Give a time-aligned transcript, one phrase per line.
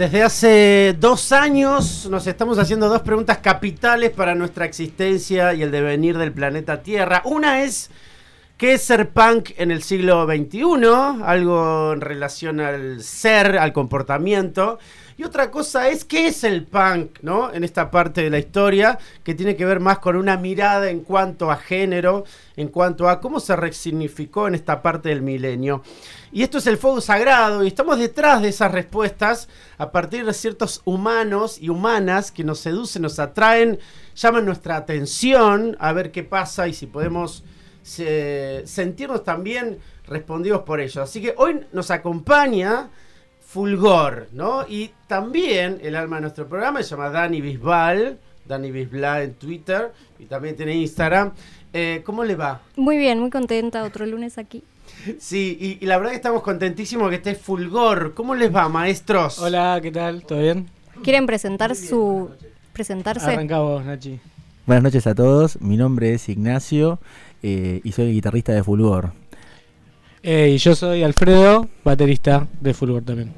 [0.00, 5.70] Desde hace dos años nos estamos haciendo dos preguntas capitales para nuestra existencia y el
[5.70, 7.20] devenir del planeta Tierra.
[7.26, 7.90] Una es,
[8.56, 10.62] ¿qué es ser punk en el siglo XXI?
[11.22, 14.78] Algo en relación al ser, al comportamiento.
[15.18, 17.18] Y otra cosa es, ¿qué es el punk?
[17.20, 17.52] ¿no?
[17.52, 21.00] En esta parte de la historia, que tiene que ver más con una mirada en
[21.00, 22.24] cuanto a género,
[22.56, 25.82] en cuanto a cómo se resignificó en esta parte del milenio.
[26.32, 30.32] Y esto es el fuego sagrado y estamos detrás de esas respuestas a partir de
[30.32, 33.80] ciertos humanos y humanas que nos seducen, nos atraen,
[34.14, 37.42] llaman nuestra atención a ver qué pasa y si podemos
[37.82, 40.98] se- sentirnos también respondidos por ellos.
[40.98, 42.90] Así que hoy nos acompaña
[43.44, 44.64] Fulgor, ¿no?
[44.68, 49.92] Y también el alma de nuestro programa se llama Dani Bisbal, Dani Bisbal en Twitter
[50.20, 51.32] y también tiene Instagram.
[51.72, 52.60] Eh, ¿Cómo le va?
[52.76, 54.62] Muy bien, muy contenta, otro lunes aquí.
[55.18, 58.14] Sí, y, y la verdad que estamos contentísimos que esté Fulgor.
[58.14, 59.38] ¿Cómo les va, maestros?
[59.38, 60.22] Hola, ¿qué tal?
[60.24, 60.68] ¿Todo bien?
[61.02, 62.30] ¿Quieren presentar su
[62.72, 63.30] presentarse?
[63.30, 64.20] Arranca vos, Nachi.
[64.66, 66.98] Buenas noches a todos, mi nombre es Ignacio
[67.42, 69.12] eh, y soy el guitarrista de Fulgor.
[70.22, 73.32] Eh, y yo soy Alfredo, baterista de Fulgor también.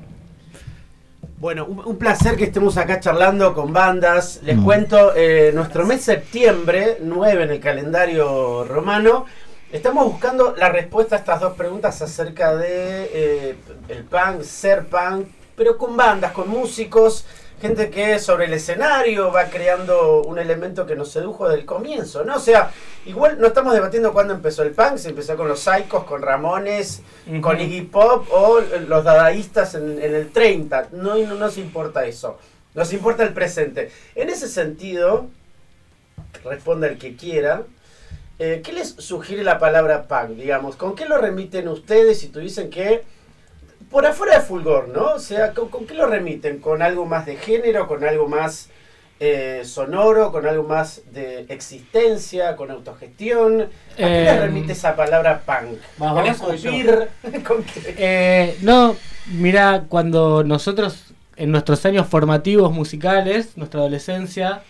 [1.39, 4.41] Bueno, un, un placer que estemos acá charlando con bandas.
[4.45, 4.65] Les Mm.
[4.65, 9.27] cuento, eh, nuestro mes septiembre, 9 en el calendario romano,
[9.73, 13.57] estamos buscando la respuesta a estas dos preguntas acerca de eh,
[13.89, 17.25] el punk, ser punk, pero con bandas, con músicos,
[17.61, 22.23] gente que sobre el escenario va creando un elemento que nos sedujo desde el comienzo,
[22.23, 22.37] ¿no?
[22.37, 22.71] O sea,
[23.07, 27.03] igual no estamos debatiendo cuándo empezó el punk, se empezó con los Psychos, con Ramones,
[27.41, 27.59] con.
[27.59, 30.89] Iggy Pop o los dadaístas en, en el 30.
[30.93, 32.39] No, no nos importa eso.
[32.75, 33.91] Nos importa el presente.
[34.15, 35.29] En ese sentido,
[36.45, 37.63] responda el que quiera.
[38.45, 40.31] Eh, ¿Qué les sugiere la palabra punk?
[40.31, 43.05] Digamos, ¿con qué lo remiten ustedes si tuviesen que
[43.89, 45.15] por afuera de Fulgor, ¿no?
[45.15, 46.59] O sea, ¿con, con qué lo remiten?
[46.59, 47.87] ¿Con algo más de género?
[47.87, 48.69] ¿Con algo más
[49.21, 50.33] eh, sonoro?
[50.33, 52.57] ¿Con algo más de existencia?
[52.57, 53.69] ¿Con autogestión?
[53.93, 55.79] ¿A qué le Em, remite esa palabra punk?
[55.99, 57.09] ¿vas ¿Con escupir?
[57.47, 57.95] ¿Con qué?
[57.97, 64.63] Eh, no, mira, cuando nosotros, en nuestros años formativos musicales, nuestra adolescencia,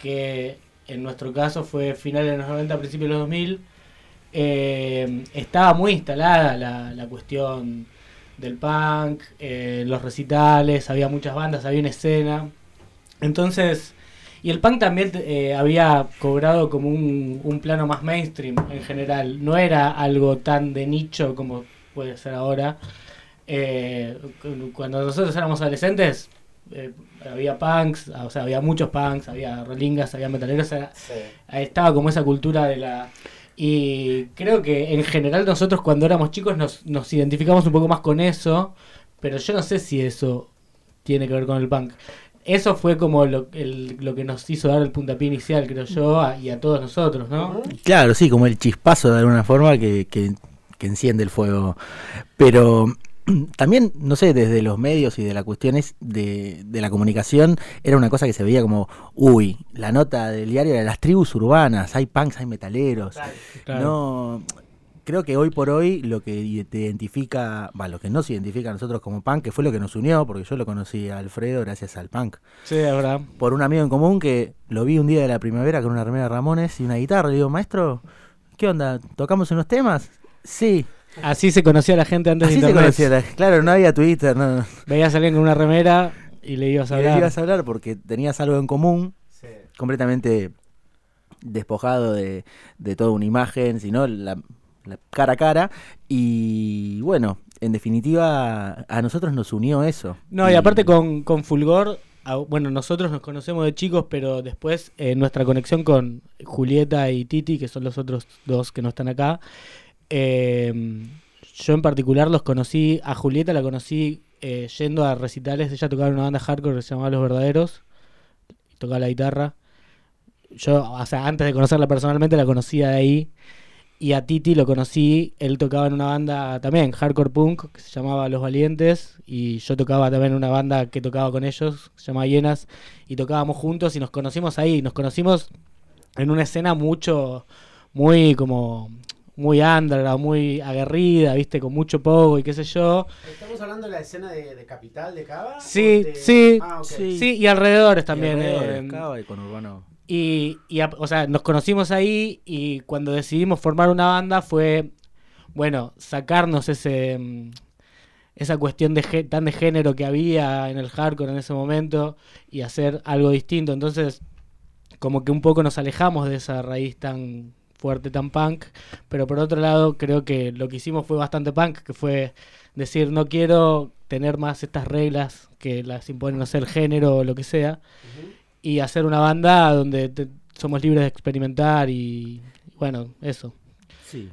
[0.00, 0.56] que
[0.88, 3.60] en nuestro caso fue finales de los 90, principios de los 2000,
[4.32, 7.86] eh, estaba muy instalada la, la cuestión
[8.36, 12.50] del punk, eh, los recitales, había muchas bandas, había una escena.
[13.20, 13.94] Entonces,
[14.42, 19.44] y el punk también eh, había cobrado como un, un plano más mainstream en general,
[19.44, 22.78] no era algo tan de nicho como puede ser ahora.
[24.40, 26.30] Cu- cuando nosotros éramos adolescentes,
[27.30, 31.14] había punks, o sea, había muchos punks, había rolingas, había metaleros, Sí.
[31.48, 33.08] ahí estaba como esa cultura de la...
[33.56, 38.00] Y creo que en general nosotros cuando éramos chicos nos, nos identificamos un poco más
[38.00, 38.74] con eso,
[39.20, 40.48] pero yo no sé si eso
[41.02, 41.92] tiene que ver con el punk.
[42.44, 46.20] Eso fue como lo, el- lo que nos hizo dar el puntapié inicial, creo yo,
[46.20, 47.62] a- y a todos nosotros, ¿no?
[47.84, 50.34] Claro, sí, como el chispazo de alguna forma que, que-
[50.78, 51.76] que enciende el fuego.
[52.36, 52.86] Pero
[53.56, 57.96] también, no sé, desde los medios y de la cuestiones de, de la comunicación, era
[57.96, 61.94] una cosa que se veía como, uy, la nota del diario era las tribus urbanas,
[61.96, 63.16] hay punks, hay metaleros.
[63.64, 63.80] Claro.
[63.84, 64.42] No,
[65.08, 68.72] creo que hoy por hoy lo que te identifica, va, lo que nos identifica a
[68.74, 71.62] nosotros como punk, que fue lo que nos unió, porque yo lo conocí a Alfredo
[71.62, 72.36] gracias al punk.
[72.64, 73.22] Sí, verdad.
[73.38, 76.04] Por un amigo en común que lo vi un día de la primavera con una
[76.04, 77.30] remera de Ramones y una guitarra.
[77.30, 78.02] Le digo, maestro,
[78.58, 78.98] ¿qué onda?
[79.16, 80.10] ¿Tocamos unos temas?
[80.44, 80.84] Sí.
[81.22, 82.94] Así se conocía la gente antes Así de se internet.
[82.96, 83.08] conocía.
[83.08, 84.64] la- Claro, no había Twitter, no.
[84.86, 86.12] Veías a alguien con una remera
[86.42, 87.18] y le ibas a Y le hablar.
[87.20, 89.46] ibas a hablar porque tenías algo en común, Sí.
[89.76, 90.50] completamente
[91.42, 92.44] despojado de,
[92.78, 94.36] de toda una imagen, sino la,
[94.84, 95.70] la cara a cara.
[96.08, 100.16] Y bueno, en definitiva, a nosotros nos unió eso.
[100.30, 101.98] No, y aparte con, con Fulgor,
[102.48, 107.58] bueno, nosotros nos conocemos de chicos, pero después eh, nuestra conexión con Julieta y Titi,
[107.58, 109.40] que son los otros dos que no están acá,
[110.10, 110.72] eh,
[111.54, 115.72] yo en particular los conocí, a Julieta la conocí eh, yendo a recitales.
[115.72, 117.82] Ella tocaba en una banda hardcore que se llamaba Los Verdaderos.
[118.78, 119.54] Tocaba la guitarra.
[120.50, 123.30] Yo, o sea, antes de conocerla personalmente, la conocía ahí.
[124.00, 127.90] Y a Titi lo conocí, él tocaba en una banda también, hardcore punk, que se
[127.90, 132.00] llamaba Los Valientes, y yo tocaba también en una banda que tocaba con ellos, que
[132.00, 132.68] se llama Hienas,
[133.08, 135.50] y tocábamos juntos y nos conocimos ahí, nos conocimos
[136.16, 137.44] en una escena mucho,
[137.92, 138.88] muy como,
[139.38, 143.06] muy underground, muy aguerrida, viste, con mucho pogo y qué sé yo.
[143.32, 145.58] ¿Estamos hablando de la escena de, de Capital de Cava?
[145.60, 146.80] Sí, ¿O de- sí, Ah.
[146.82, 147.18] Sí.
[147.18, 148.38] Sí, y alrededores también.
[148.38, 149.84] Y alrededor, eh, Cava y con Urbano.
[150.06, 154.90] Y, y a- o sea, nos conocimos ahí y cuando decidimos formar una banda fue,
[155.54, 157.50] bueno, sacarnos ese mm,
[158.36, 162.16] esa cuestión de tan de género que había en el hardcore en ese momento
[162.50, 163.72] y hacer algo distinto.
[163.72, 164.22] Entonces,
[164.98, 168.66] como que un poco nos alejamos de esa raíz tan fuerte, tan punk,
[169.08, 172.34] pero por otro lado creo que lo que hicimos fue bastante punk, que fue
[172.74, 177.24] decir, no quiero tener más estas reglas que las impone, no sé, el género o
[177.24, 177.80] lo que sea,
[178.62, 182.42] y hacer una banda donde te- somos libres de experimentar y
[182.78, 183.54] bueno, eso.
[184.06, 184.28] Sí.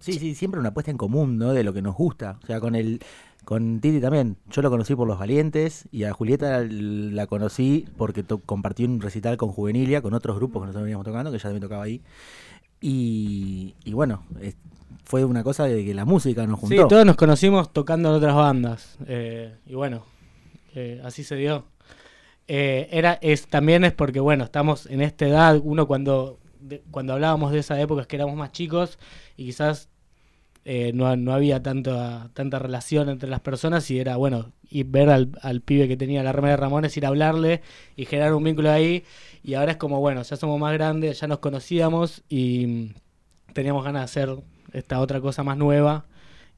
[0.00, 1.52] Sí, sí, siempre una apuesta en común, ¿no?
[1.52, 2.38] De lo que nos gusta.
[2.42, 3.00] O sea, con el
[3.44, 4.36] con Titi también.
[4.50, 9.36] Yo lo conocí por Los Valientes y a Julieta la conocí porque compartí un recital
[9.36, 12.02] con Juvenilia, con otros grupos que nosotros veníamos tocando, que ella también tocaba ahí.
[12.80, 14.24] Y, y bueno,
[15.04, 16.88] fue una cosa de que la música nos Sí, juntó.
[16.88, 20.04] todos nos conocimos tocando en otras bandas eh, y bueno,
[20.74, 21.64] eh, así se dio.
[22.48, 27.12] Eh, era, es, también es porque bueno, estamos en esta edad, uno cuando, de- cuando
[27.14, 28.98] hablábamos de esa época es que éramos más chicos
[29.36, 29.88] y quizás
[30.64, 35.10] eh, no, no había tanta, tanta relación entre las personas y era bueno, y ver
[35.10, 37.62] al, al pibe que tenía la remera de Ramones, ir a hablarle
[37.96, 39.04] y generar un vínculo ahí
[39.46, 42.94] y ahora es como bueno, ya somos más grandes, ya nos conocíamos y mm,
[43.54, 46.04] teníamos ganas de hacer esta otra cosa más nueva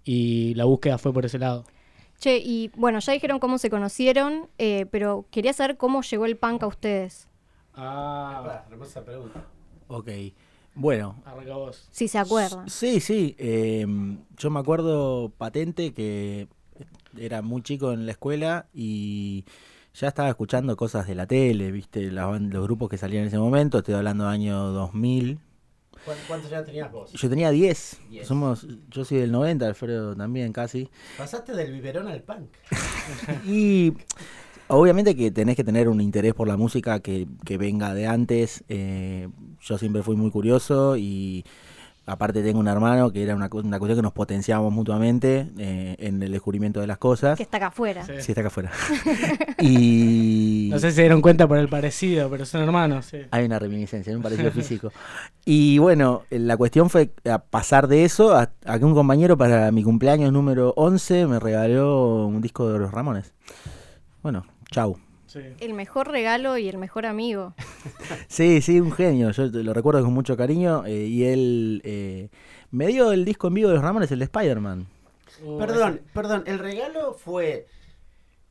[0.05, 1.65] y la búsqueda fue por ese lado.
[2.19, 6.37] Che, y bueno, ya dijeron cómo se conocieron, eh, pero quería saber cómo llegó el
[6.37, 7.29] punk a ustedes.
[7.75, 9.45] Ah, Ah, hermosa pregunta.
[9.87, 10.09] Ok.
[10.75, 11.89] Bueno, arranca vos.
[11.93, 12.69] Si se acuerdan.
[12.71, 13.37] Sí, sí.
[13.39, 13.87] eh,
[14.37, 16.49] yo me acuerdo patente que
[17.17, 19.45] era muy chico en la escuela y
[20.01, 23.39] ya estaba escuchando cosas de la tele, viste, Las los grupos que salían en ese
[23.39, 25.39] momento, estoy hablando del año 2000.
[26.05, 27.13] ¿Cuán- ¿Cuántos ya tenías vos?
[27.13, 28.27] Yo tenía 10, Diez.
[28.27, 30.89] somos, yo soy del 90, Alfredo también casi.
[31.19, 32.49] Pasaste del biberón al punk.
[33.47, 33.93] Y
[34.69, 38.65] obviamente que tenés que tener un interés por la música que, que venga de antes.
[38.69, 39.29] eh,
[39.61, 41.45] yo siempre fui muy curioso y
[42.09, 46.23] aparte tengo un hermano que era una, una cuestión que nos potenciábamos mutuamente eh, en
[46.23, 47.37] el descubrimiento de las cosas.
[47.37, 48.05] Que está acá afuera.
[48.05, 48.13] Sí.
[48.21, 48.73] Sí, está acá afuera.
[49.61, 53.19] y No sé si se dieron cuenta por el parecido, pero son hermanos, sí.
[53.31, 54.91] hay una reminiscencia, hay un parecido físico.
[55.45, 59.71] Y bueno, la cuestión fue a pasar de eso a, a que un compañero para
[59.71, 63.35] mi cumpleaños número 11 me regaló un disco de los Ramones.
[64.23, 64.99] Bueno, chau.
[65.29, 65.41] Sí.
[65.61, 67.55] El mejor regalo y el mejor amigo.
[68.29, 69.31] Sí, sí, un genio.
[69.31, 70.85] Yo lo recuerdo con mucho cariño.
[70.87, 72.29] eh, y él eh,
[72.71, 74.87] me dio el disco en vivo de los Ramones, el de Spider-Man.
[75.59, 77.67] Perdón, perdón, ¿el regalo fue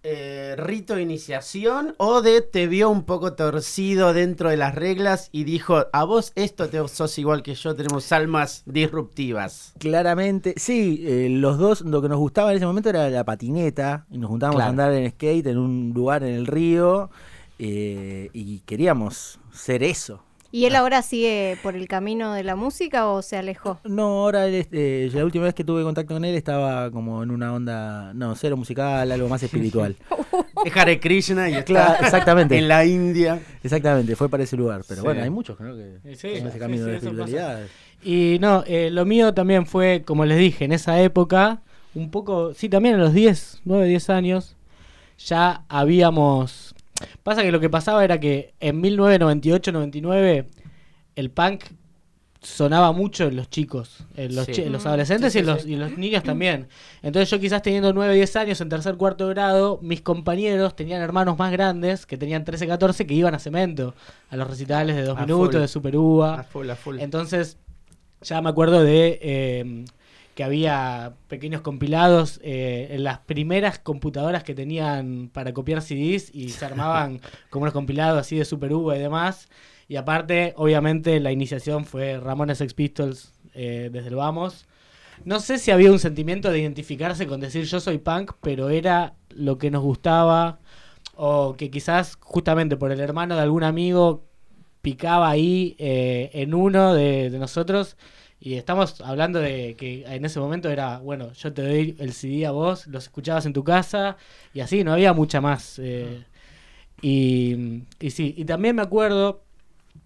[0.09, 5.27] eh, rito de iniciación o de te vio un poco torcido dentro de las reglas
[5.33, 9.73] y dijo, a vos esto te sos igual que yo, tenemos almas disruptivas?
[9.79, 14.05] Claramente, sí, eh, los dos, lo que nos gustaba en ese momento era la patineta.
[14.09, 14.67] Y nos juntábamos Claro.
[14.67, 17.09] a andar en skate en un lugar en el río.
[17.59, 20.21] eh, y queríamos ser eso.
[20.51, 23.79] ¿Y él ahora sigue por el camino de la música o se alejó?
[23.83, 27.31] No, ahora él, este, la última vez que tuve contacto con él estaba como en
[27.31, 29.95] una onda, no, cero musical, algo más espiritual.
[30.65, 32.57] Es Hare Krishna y está Claro, exactamente.
[32.57, 33.39] en la India.
[33.63, 34.81] Exactamente, fue para ese lugar.
[34.87, 35.05] Pero Sí.
[35.05, 35.75] bueno, hay muchos ¿no?
[35.75, 37.59] que Sí, en ese camino sí, de espiritualidad.
[38.03, 41.61] Y no, eh, lo mío también fue, como les dije, en esa época,
[41.93, 44.55] un poco, sí, también a los 10, 9, 10 años,
[45.19, 46.73] ya habíamos...
[47.23, 50.47] Pasa que lo que pasaba era que en 1998-99
[51.15, 51.63] el punk
[52.39, 54.51] sonaba mucho en los chicos, en los, Sí.
[54.53, 54.87] chi- en los Mm.
[54.87, 55.69] adolescentes Sí, y, en los, sí.
[55.71, 56.67] y en los niños también.
[57.01, 61.37] Entonces yo quizás teniendo 9, 10 años en tercer, cuarto grado, mis compañeros tenían hermanos
[61.37, 63.95] más grandes que tenían 13, 14 que iban a cemento,
[64.29, 65.61] a los recitales de dos A minutos, full.
[65.61, 66.39] de Super Uva.
[66.39, 66.99] A full, a full.
[66.99, 67.57] Entonces,
[68.21, 69.85] ya me acuerdo de eh,
[70.37, 76.49] que había pequeños compilados eh, en las primeras computadoras que tenían para copiar CDs y
[76.49, 79.49] se armaban como unos compilados así de Super Uva y demás.
[79.87, 84.67] Y aparte, obviamente, la iniciación fue Ramones Sex Pistols eh, desde el Vamos.
[85.25, 89.15] No sé si había un sentimiento de identificarse con decir yo soy punk, pero era
[89.29, 90.59] lo que nos gustaba.
[91.15, 94.23] O que quizás justamente por el hermano de algún amigo
[94.83, 97.97] picaba ahí eh, en uno de, de nosotros
[98.39, 102.45] Y estamos hablando de que en ese momento era, bueno, yo te doy el CD
[102.45, 104.15] a vos, los escuchabas en tu casa
[104.53, 105.79] y así, no había mucha más.
[105.79, 106.23] eh,
[107.01, 109.41] y, y sí, y también me acuerdo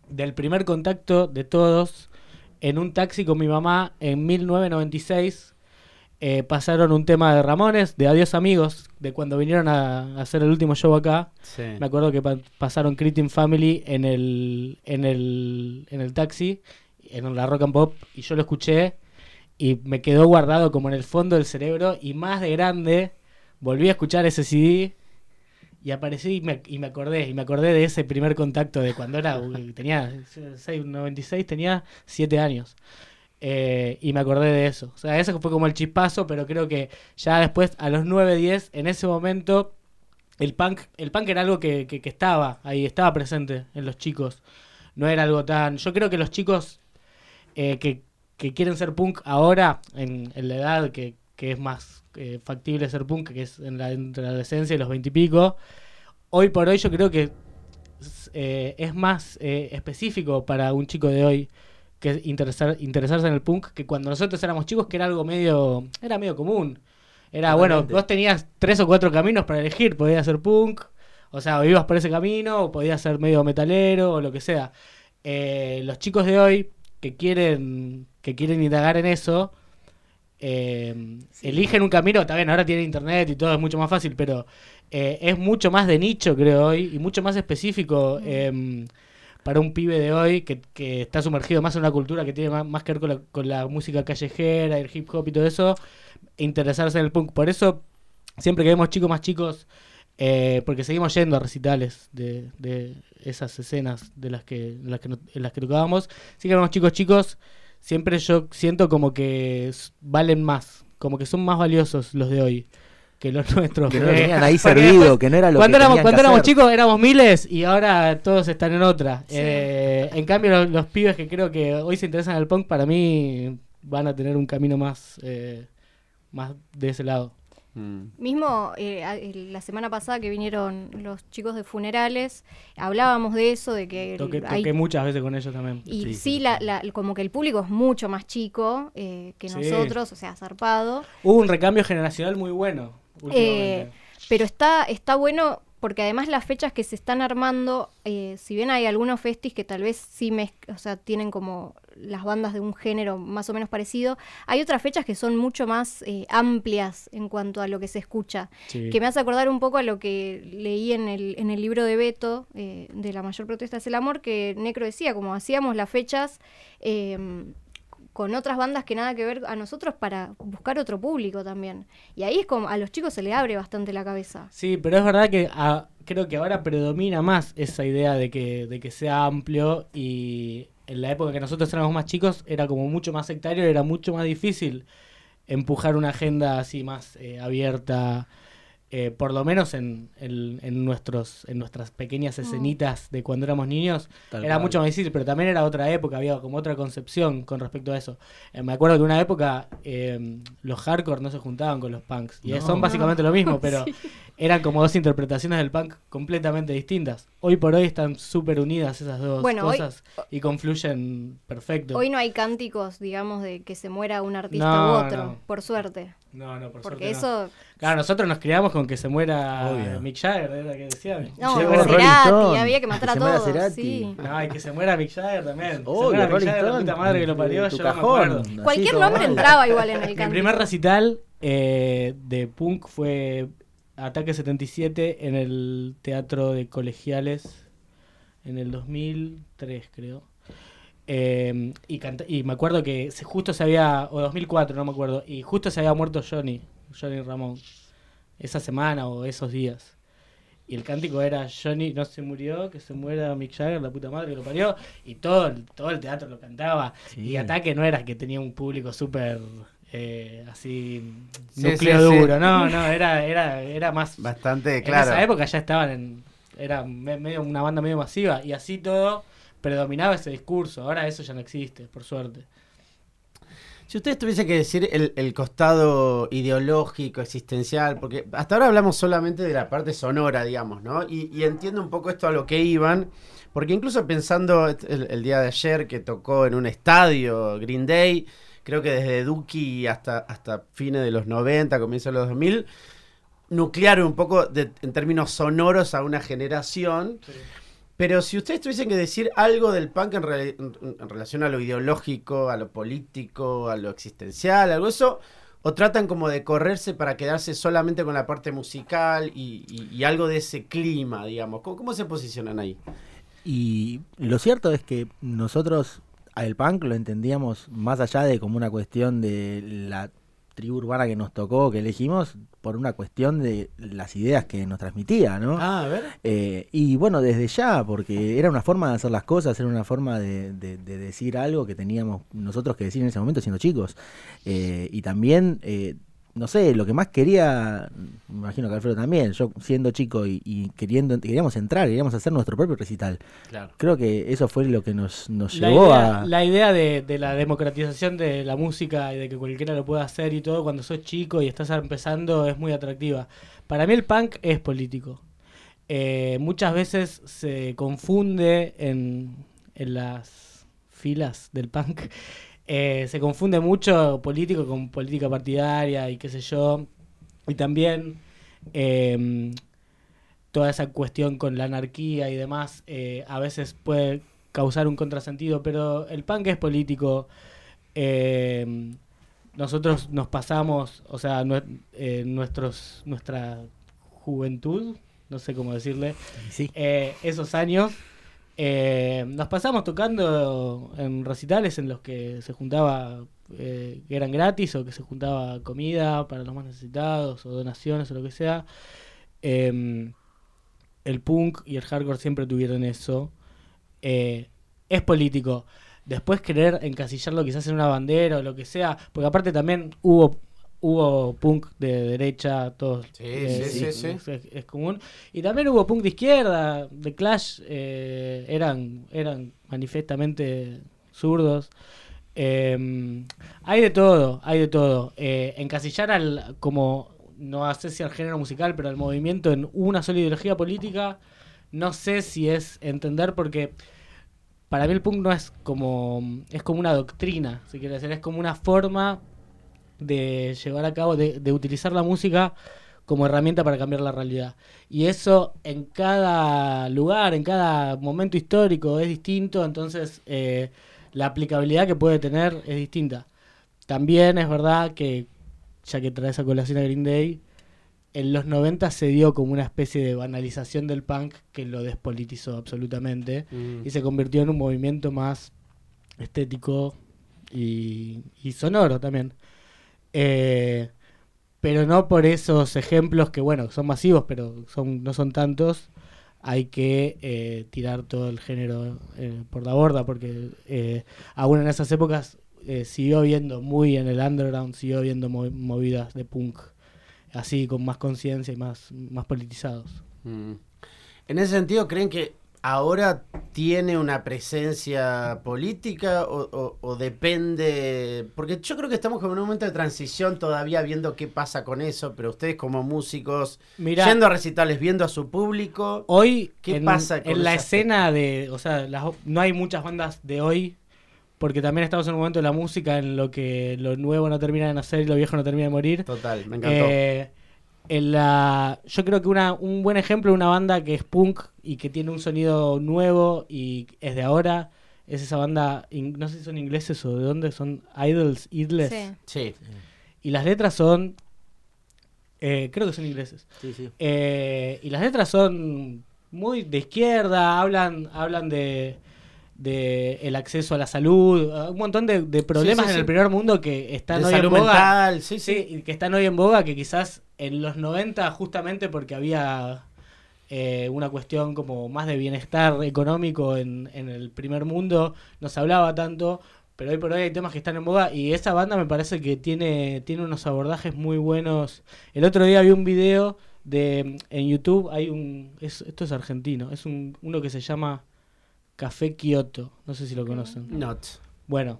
[0.09, 2.09] del primer contacto de todos
[2.61, 5.53] en un taxi con mi mamá en 1996.
[6.23, 10.43] eh, pasaron un tema de Ramones, de Adiós Amigos, de cuando vinieron a, a hacer
[10.43, 11.31] el último show acá.
[11.41, 11.63] Sí.
[11.79, 16.61] Me acuerdo que pa- pasaron Cretin Family en el, en el, en el taxi,
[17.13, 18.95] en la rock and pop, y yo lo escuché
[19.57, 23.11] y me quedó guardado como en el fondo del cerebro y más de grande
[23.59, 24.95] volví a escuchar ese CD
[25.83, 28.93] y aparecí y me, y me acordé, y me acordé de ese primer contacto de
[28.93, 29.41] cuando era,
[29.73, 30.13] tenía,
[30.57, 32.75] 6, 96, tenía 7 años.
[33.43, 34.91] Eh, y me acordé de eso.
[34.93, 38.35] O sea, ese fue como el chispazo, pero creo que ya después, a los 9,
[38.35, 39.73] 10, en ese momento,
[40.39, 43.97] el punk, el punk era algo que, que- que estaba ahí, estaba presente en los
[43.97, 44.41] chicos.
[44.95, 45.77] No era algo tan.
[45.77, 46.79] Yo creo que los chicos
[47.55, 48.03] eh, que,
[48.37, 52.89] que quieren ser punk ahora, en, en la edad que, que es más eh, factible
[52.89, 55.57] ser punk, que es en la, entre la adolescencia y los veintipico,
[56.29, 57.31] hoy por hoy yo creo que
[58.33, 61.49] eh, es más específico para un chico de hoy
[61.99, 65.87] que interesar, interesarse en el punk que cuando nosotros éramos chicos, que era algo medio,
[66.01, 66.79] era medio común.
[67.31, 70.81] Era, bueno, vos tenías tres o cuatro caminos para elegir, podías ser punk,
[71.29, 74.41] o sea, o ibas por ese camino, o podías ser medio metalero, o lo que
[74.41, 74.73] sea.
[75.23, 79.53] Eh, los chicos de hoy que quieren, que quieren indagar en eso,
[80.39, 84.45] eh, eligen un camino, también ahora tienen internet y todo es mucho más fácil, pero
[84.91, 88.87] eh, es mucho más de nicho, creo hoy, y mucho más específico em,
[89.43, 92.49] para un pibe de hoy que, que está sumergido más en una cultura que tiene
[92.51, 95.45] más, más que ver con la, con la música callejera, el hip hop y todo
[95.45, 95.75] eso,
[96.37, 97.33] interesarse en el punk.
[97.33, 97.83] Por eso,
[98.37, 99.67] siempre que vemos chicos más chicos,
[100.23, 104.99] eh, porque seguimos yendo a recitales de, de esas escenas de las que, de las
[104.99, 107.37] que, no- en las que tocábamos, sí que vemos chicos chicos,
[107.79, 112.67] siempre yo siento como que valen más, como que son más valiosos los de hoy
[113.17, 113.89] que los nuestros.
[113.91, 116.17] Que no tenían ahí servido, después- que no era lo cuando que éramos, tenían cuando
[116.17, 116.53] que éramos hacer.
[116.53, 119.23] chicos éramos miles y ahora todos están en otra.
[119.29, 122.67] Eh, en cambio, los, los pibes que creo que hoy se interesan en el punk,
[122.67, 125.65] para mí van a tener un camino más, eh,
[126.31, 127.33] más de ese lado.
[127.73, 128.07] Mm.
[128.17, 132.43] Mismo eh, la semana pasada que vinieron los chicos de funerales,
[132.75, 135.81] hablábamos de eso, de que el- Toqué, hay- toqué muchas veces con ellos también.
[135.85, 139.55] y Sí, la- la- como que el público es mucho más chico eh, que Sí.
[139.55, 141.03] nosotros, o sea, zarpado.
[141.23, 142.99] Hubo un recambio generacional muy bueno.
[143.21, 143.81] últimamente.
[143.81, 143.91] Eh,
[144.29, 148.69] pero está, está bueno porque además las fechas que se están armando, eh, si bien
[148.71, 150.31] hay algunos festis que tal vez sí
[150.73, 154.17] o sea, tienen como las bandas de un género más o menos parecido,
[154.47, 157.99] hay otras fechas que son mucho más eh, amplias en cuanto a lo que se
[157.99, 158.49] escucha.
[158.67, 158.89] Sí.
[158.89, 161.83] Que me hace acordar un poco a lo que leí en el, en el libro
[161.83, 165.75] de Beto, eh, de La mayor protesta es el amor, que Necro decía, como hacíamos
[165.75, 166.39] las fechas
[166.79, 167.17] eh,
[168.13, 171.87] con otras bandas que nada que ver a nosotros para buscar otro público también.
[172.15, 174.47] Y ahí es como a los chicos se le abre bastante la cabeza.
[174.51, 178.67] Sí, pero es verdad que ah, creo que ahora predomina más esa idea de que,
[178.67, 182.87] de que sea amplio y en la época que nosotros éramos más chicos era como
[182.87, 184.85] mucho más sectario, era mucho más difícil
[185.47, 188.27] empujar una agenda así más eh, abierta,
[188.93, 193.67] eh, por lo menos en, en- en nuestros, en nuestras pequeñas escenitas de cuando éramos
[193.67, 194.63] niños, Tal era cual.
[194.63, 197.97] mucho más difícil, pero también era otra época, había como otra concepción con respecto a
[197.97, 198.17] eso.
[198.53, 202.39] Eh, me acuerdo que una época eh, los hardcore no se juntaban con los punks,
[202.43, 202.61] y No.
[202.61, 203.85] son básicamente lo mismo, pero
[204.37, 207.27] eran como dos interpretaciones del punk completamente distintas.
[207.39, 211.97] Hoy por hoy están súper unidas esas dos Bueno, hoy- cosas y confluyen perfecto.
[211.97, 215.37] Hoy no hay cánticos, digamos, de que se muera un artista No, u otro, no.
[215.47, 216.13] por suerte.
[216.33, 217.43] no, no, por Porque suerte no.
[217.45, 217.53] eso...
[217.81, 219.99] Claro, nosotros nos criamos con que se muera Obvio.
[220.01, 221.29] Mick Jagger, era que decían.
[221.39, 223.51] No, Se muera- Cerati, había que matar que a se muera todos.
[223.51, 223.81] Cerati.
[223.81, 224.15] sí.
[224.23, 225.71] No, y que se muera Mick Jagger también.
[225.77, 228.31] Se muera Mick Jagger, la puta madre que lo parió, tu yo no me cajón.
[228.31, 228.63] acuerdo.
[228.63, 230.29] Cualquier nombre entraba igual en el Mi cántico.
[230.29, 233.47] primer recital eh, de punk fue
[233.95, 237.65] Ataque 77 en el Teatro de Colegiales
[238.45, 240.21] en el 2003, creo.
[241.07, 244.91] Eh, y, canta- y me acuerdo que se- justo se había, o 2004, no me
[244.91, 246.61] acuerdo, y justo se había muerto Johnny,
[246.99, 247.57] Johnny Ramón,
[248.39, 249.97] esa semana o esos días.
[250.67, 254.09] Y el cántico era Johnny no se murió, que se muera Mick Jagger, la puta
[254.09, 254.75] madre que lo parió.
[255.03, 256.93] Y todo, el- todo el teatro lo cantaba.
[257.07, 257.21] Sí.
[257.21, 259.39] Y Ataque no era que tenía un público súper
[259.93, 261.03] eh, así
[261.51, 262.19] Sí, núcleo sí, sí.
[262.21, 262.39] duro.
[262.39, 264.17] No, no, era, era, era más.
[264.17, 265.11] Bastante En claro.
[265.11, 266.23] esa época ya estaban en.
[266.57, 268.41] Era me- medio, una banda medio masiva.
[268.45, 269.25] Y así todo
[269.59, 270.83] predominaba ese discurso.
[270.83, 272.45] Ahora eso ya no existe, por suerte.
[273.91, 279.43] Si ustedes tuviesen que decir el, el costado ideológico, existencial, porque hasta ahora hablamos solamente
[279.43, 281.03] de la parte sonora, digamos, ¿no?
[281.03, 283.09] Y, y entiendo un poco esto a lo que iban,
[283.51, 288.27] porque incluso pensando el, día de ayer que tocó en un estadio Green Day,
[288.63, 292.65] creo que desde Duki hasta, hasta fines de los 90, comienzos de los 2000,
[293.49, 297.19] nuclearon un poco de- en términos sonoros a una generación.
[298.01, 301.49] Pero si ustedes tuviesen que decir algo del punk en, re- en- en relación a
[301.49, 305.19] lo ideológico, a lo político, a lo existencial, algo eso,
[305.61, 310.37] o tratan como de correrse para quedarse solamente con la parte musical y algo de
[310.37, 311.61] ese clima, digamos.
[311.61, 312.75] ¿Cómo, cómo se posicionan ahí?
[313.45, 316.01] Y lo cierto es que nosotros
[316.33, 320.09] al punk lo entendíamos más allá de como una cuestión de la
[320.61, 324.77] tribu urbana que nos tocó, que elegimos, por una cuestión de las ideas que nos
[324.79, 325.57] transmitía, ¿no?
[325.59, 326.03] Ah, a ver.
[326.23, 329.83] Eh, y bueno, desde ya, porque era una forma de hacer las cosas, era una
[329.83, 333.57] forma de, de- de decir algo que teníamos nosotros que decir en ese momento siendo
[333.57, 333.97] chicos.
[334.45, 335.95] Eh, y también, eh,
[336.33, 337.89] no sé, lo que más quería,
[338.27, 342.31] me imagino que Alfredo también, yo siendo chico y, y queriendo, queríamos entrar, queríamos hacer
[342.31, 343.19] nuestro propio recital.
[343.49, 343.73] Claro.
[343.77, 346.25] Creo que eso fue lo que nos, nos La llevó idea, a...
[346.25, 350.03] la idea de, de la democratización de la música y de que cualquiera lo pueda
[350.03, 353.27] hacer y todo cuando sos chico y estás empezando es muy atractiva.
[353.67, 355.21] Para mí el punk es político.
[355.89, 359.35] Eh, muchas veces se confunde en,
[359.75, 362.01] en las filas del punk.
[362.73, 366.85] Eh, se confunde mucho político con política partidaria y qué sé yo.
[367.47, 368.19] Y también
[368.73, 369.51] eh,
[370.51, 374.21] toda esa cuestión con la anarquía y demás eh, a veces puede
[374.53, 377.27] causar un contrasentido, pero el punk es político.
[377.95, 378.93] eh,
[379.57, 381.43] nosotros nos pasamos, o sea,
[381.91, 383.59] eh, nuestros, nuestra
[384.23, 384.95] juventud,
[385.29, 386.15] no sé cómo decirle,
[386.49, 386.71] Sí.
[386.73, 387.91] eh, esos años,
[388.63, 393.25] eh, nos pasamos tocando en recitales en los que se juntaba,
[393.57, 398.11] eh, que eran gratis o que se juntaba comida para los más necesitados o donaciones
[398.11, 398.67] o lo que sea.
[399.41, 400.13] Em,
[401.05, 403.31] el punk y el hardcore siempre tuvieron eso.
[404.03, 404.51] Eh,
[404.89, 405.65] es político.
[406.05, 410.39] Después querer encasillarlo quizás en una bandera o lo que sea, porque aparte también hubo
[410.81, 414.31] hubo punk de derecha, todos Sí, eh, sí, sí, sí.
[414.31, 414.99] Es, es común.
[415.33, 421.69] Y también hubo punk de izquierda, de Clash, eh, eran, eran manifestamente zurdos.
[422.35, 423.25] Eh,
[423.63, 425.13] hay de todo, hay de todo.
[425.17, 430.01] Eh, encasillar al, como, no sé si al género musical, pero al movimiento en una
[430.03, 431.19] sola ideología política,
[431.71, 433.73] no sé si es entender porque
[434.69, 438.19] para mí el punk no es como, es como una doctrina, si quiere decir, es
[438.19, 439.21] como una forma
[440.01, 442.53] de llevar a cabo, de, de utilizar la música
[443.05, 444.55] como herramienta para cambiar la realidad.
[444.89, 450.71] Y eso en cada lugar, en cada momento histórico es distinto, entonces eh,
[451.13, 453.27] la aplicabilidad que puede tener es distinta.
[453.85, 455.27] También es verdad que,
[455.83, 457.41] ya que traes a colación a Green Day,
[458.13, 462.57] en los 90 se dio como una especie de banalización del punk que lo despolitizó
[462.57, 463.85] absolutamente Mm.
[463.85, 465.51] y se convirtió en un movimiento más
[466.17, 466.93] estético
[467.51, 469.33] y, y sonoro también.
[470.13, 470.91] Eh,
[471.61, 475.89] pero no por esos ejemplos que, bueno, son masivos, pero son no son tantos,
[476.41, 480.51] hay que eh, tirar todo el género eh, por la borda, porque
[481.35, 482.37] aún en esas épocas
[482.85, 486.59] siguió habiendo muy en el underground, siguió habiendo mo- movidas de punk,
[487.33, 490.03] así con más conciencia y más, más politizados.
[490.23, 490.53] Mm.
[491.27, 498.27] En ese sentido, ¿creen que ahora tiene una presencia política o, o- o depende?
[498.35, 501.81] Porque yo creo que estamos en un momento de transición todavía viendo qué pasa con
[501.81, 506.75] eso, pero ustedes como músicos, Mirá, yendo a recitales, viendo a su público, Hoy, ¿Qué
[506.75, 508.49] en, pasa con en la escena de.
[508.51, 510.77] O sea, las- no hay muchas bandas de hoy.
[511.37, 514.37] Porque también estamos en un momento de la música en lo que lo nuevo no
[514.37, 516.05] termina de nacer y lo viejo no termina de morir.
[516.05, 516.85] total, me encantó.
[516.85, 517.31] Eh,
[517.89, 521.41] en la, yo creo que una, un buen ejemplo de una banda que es punk
[521.63, 524.69] y que tiene un sonido nuevo y es de ahora
[525.07, 528.89] es esa banda, in- no sé si son ingleses o de dónde, son Idols, Idles.
[528.89, 529.11] Sí.
[529.25, 529.55] sí,
[530.23, 531.15] Y las letras son,
[532.39, 533.45] eh, creo que son ingleses.
[533.61, 533.89] Sí, sí.
[533.99, 538.95] Eh, y las letras son muy de izquierda, hablan, hablan de,
[539.55, 542.99] de el acceso a la salud, uh, un montón de, de problemas sí, en sí.
[543.01, 544.61] el primer mundo que están de hoy en boga.
[544.63, 549.15] mental, sí, Sí, que están hoy en boga, que quizás en los 90, justamente porque
[549.15, 549.83] había
[550.49, 555.59] eh, una cuestión como más de bienestar económico en, en el primer mundo, no se
[555.59, 556.41] hablaba tanto,
[556.75, 559.21] pero hoy por hoy hay temas que están en boga y esa banda me parece
[559.21, 561.83] que tiene, tiene unos abordajes muy buenos.
[562.13, 566.71] El otro día vi un video de en YouTube, hay un, es- esto es argentino,
[566.71, 568.03] es un, uno que se llama
[568.75, 570.67] Café Kioto, no sé si lo conocen.
[570.79, 571.05] Not.
[571.47, 571.79] Bueno,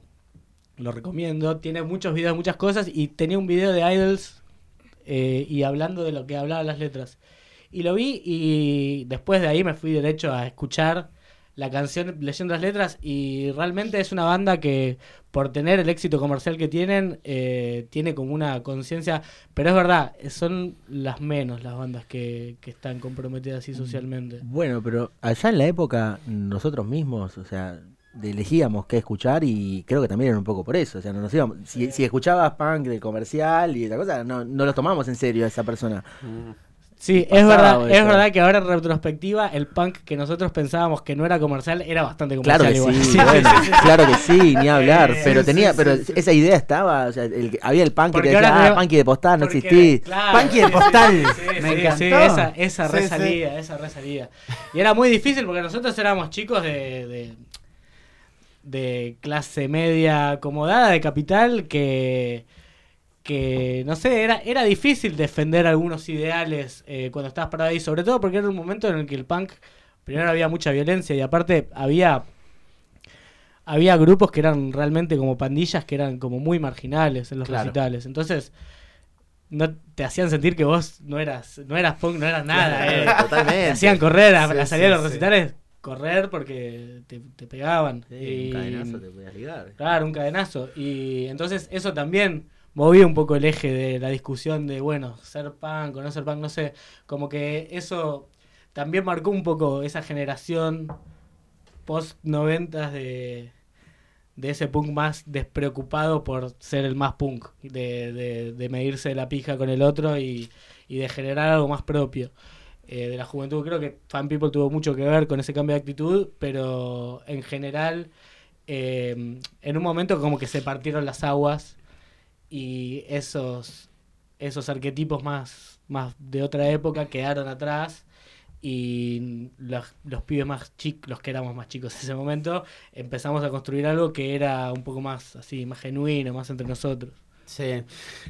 [0.77, 1.57] lo recomiendo.
[1.57, 2.87] Tiene muchos videos, muchas cosas.
[2.93, 4.40] Y tenía un video de Idols
[5.05, 7.17] eh, y hablando de lo que hablaban las letras.
[7.71, 11.09] Y lo vi y después de ahí me fui derecho a escuchar
[11.55, 14.97] la canción leyendo las letras y realmente es una banda que
[15.31, 19.21] por tener el éxito comercial que tienen eh, tiene como una conciencia
[19.53, 24.81] pero es verdad son las menos las bandas que, que están comprometidas así socialmente Bueno,
[24.81, 27.81] pero allá en la época nosotros mismos, o sea,
[28.21, 30.99] elegíamos qué escuchar y creo que también era un poco por eso.
[30.99, 34.43] O sea, no nos íbamos, si, si escuchabas punk del comercial y esa cosa, no,
[34.43, 36.03] no lo tomamos en serio a esa persona.
[36.99, 41.15] Sí, es verdad, es verdad que ahora en retrospectiva el punk que nosotros pensábamos que
[41.15, 43.49] no era comercial era bastante Claro comercial que sí, bueno,
[43.81, 45.15] claro que sí, ni hablar.
[45.23, 48.21] Pero sí, tenía, sí, pero esa idea estaba, o sea, el- había el punk que
[48.21, 49.99] te decía, ah, punky de postal, no existí.
[50.01, 51.23] claro, Punky de postal.
[51.35, 51.97] Sí, Me sí, encantó.
[51.97, 52.97] sí, esa, esa Sí, sí.
[53.01, 54.29] resalida, esa resalida.
[54.75, 57.33] Y era muy difícil porque nosotros éramos chicos de, de,
[58.63, 62.45] de clase media acomodada, de capital, que,
[63.23, 68.03] que no sé, era, era difícil defender algunos ideales eh, cuando estabas parado ahí, sobre
[68.03, 69.51] todo porque era un momento en el que el punk,
[70.03, 72.23] primero había mucha violencia y aparte había...
[73.63, 77.63] Había grupos que eran realmente como pandillas que eran como muy marginales en los Claro.
[77.65, 78.05] recitales.
[78.07, 78.51] Entonces,
[79.49, 82.87] no te hacían sentir que vos no eras no eras punk, no eras nada.
[82.87, 83.05] eh.
[83.21, 83.61] Totalmente.
[83.65, 85.13] Te hacían correr a Sí, la salida sí, de los sí.
[85.81, 88.05] Correr porque te, te pegaban.
[88.09, 89.73] Sí, Y- un cadenazo te podías ligar.
[89.75, 90.69] Claro, un cadenazo.
[90.75, 95.51] Y entonces eso también movía un poco el eje de la discusión de, bueno, ser
[95.53, 96.73] punk o no ser punk, no sé.
[97.05, 98.29] Como que eso
[98.73, 100.87] también marcó un poco esa generación
[101.85, 103.51] post noventas de,
[104.35, 109.29] de ese punk más despreocupado por ser el más punk, de, de, de medirse la
[109.29, 110.51] pija con el otro y,
[110.87, 112.31] y de generar algo más propio.
[112.87, 115.75] Eh, de la juventud creo que Fan People tuvo mucho que ver con ese cambio
[115.75, 118.09] de actitud, pero en general
[118.67, 121.77] eh, en un momento como que se partieron las aguas
[122.49, 123.89] y esos
[124.39, 128.05] esos arquetipos más más de otra época quedaron atrás
[128.61, 132.63] y los, los pibes más chicos, los que éramos más chicos en ese momento,
[132.93, 137.11] empezamos a construir algo que era un poco más así, más genuino, más entre nosotros.
[137.51, 137.83] Sí.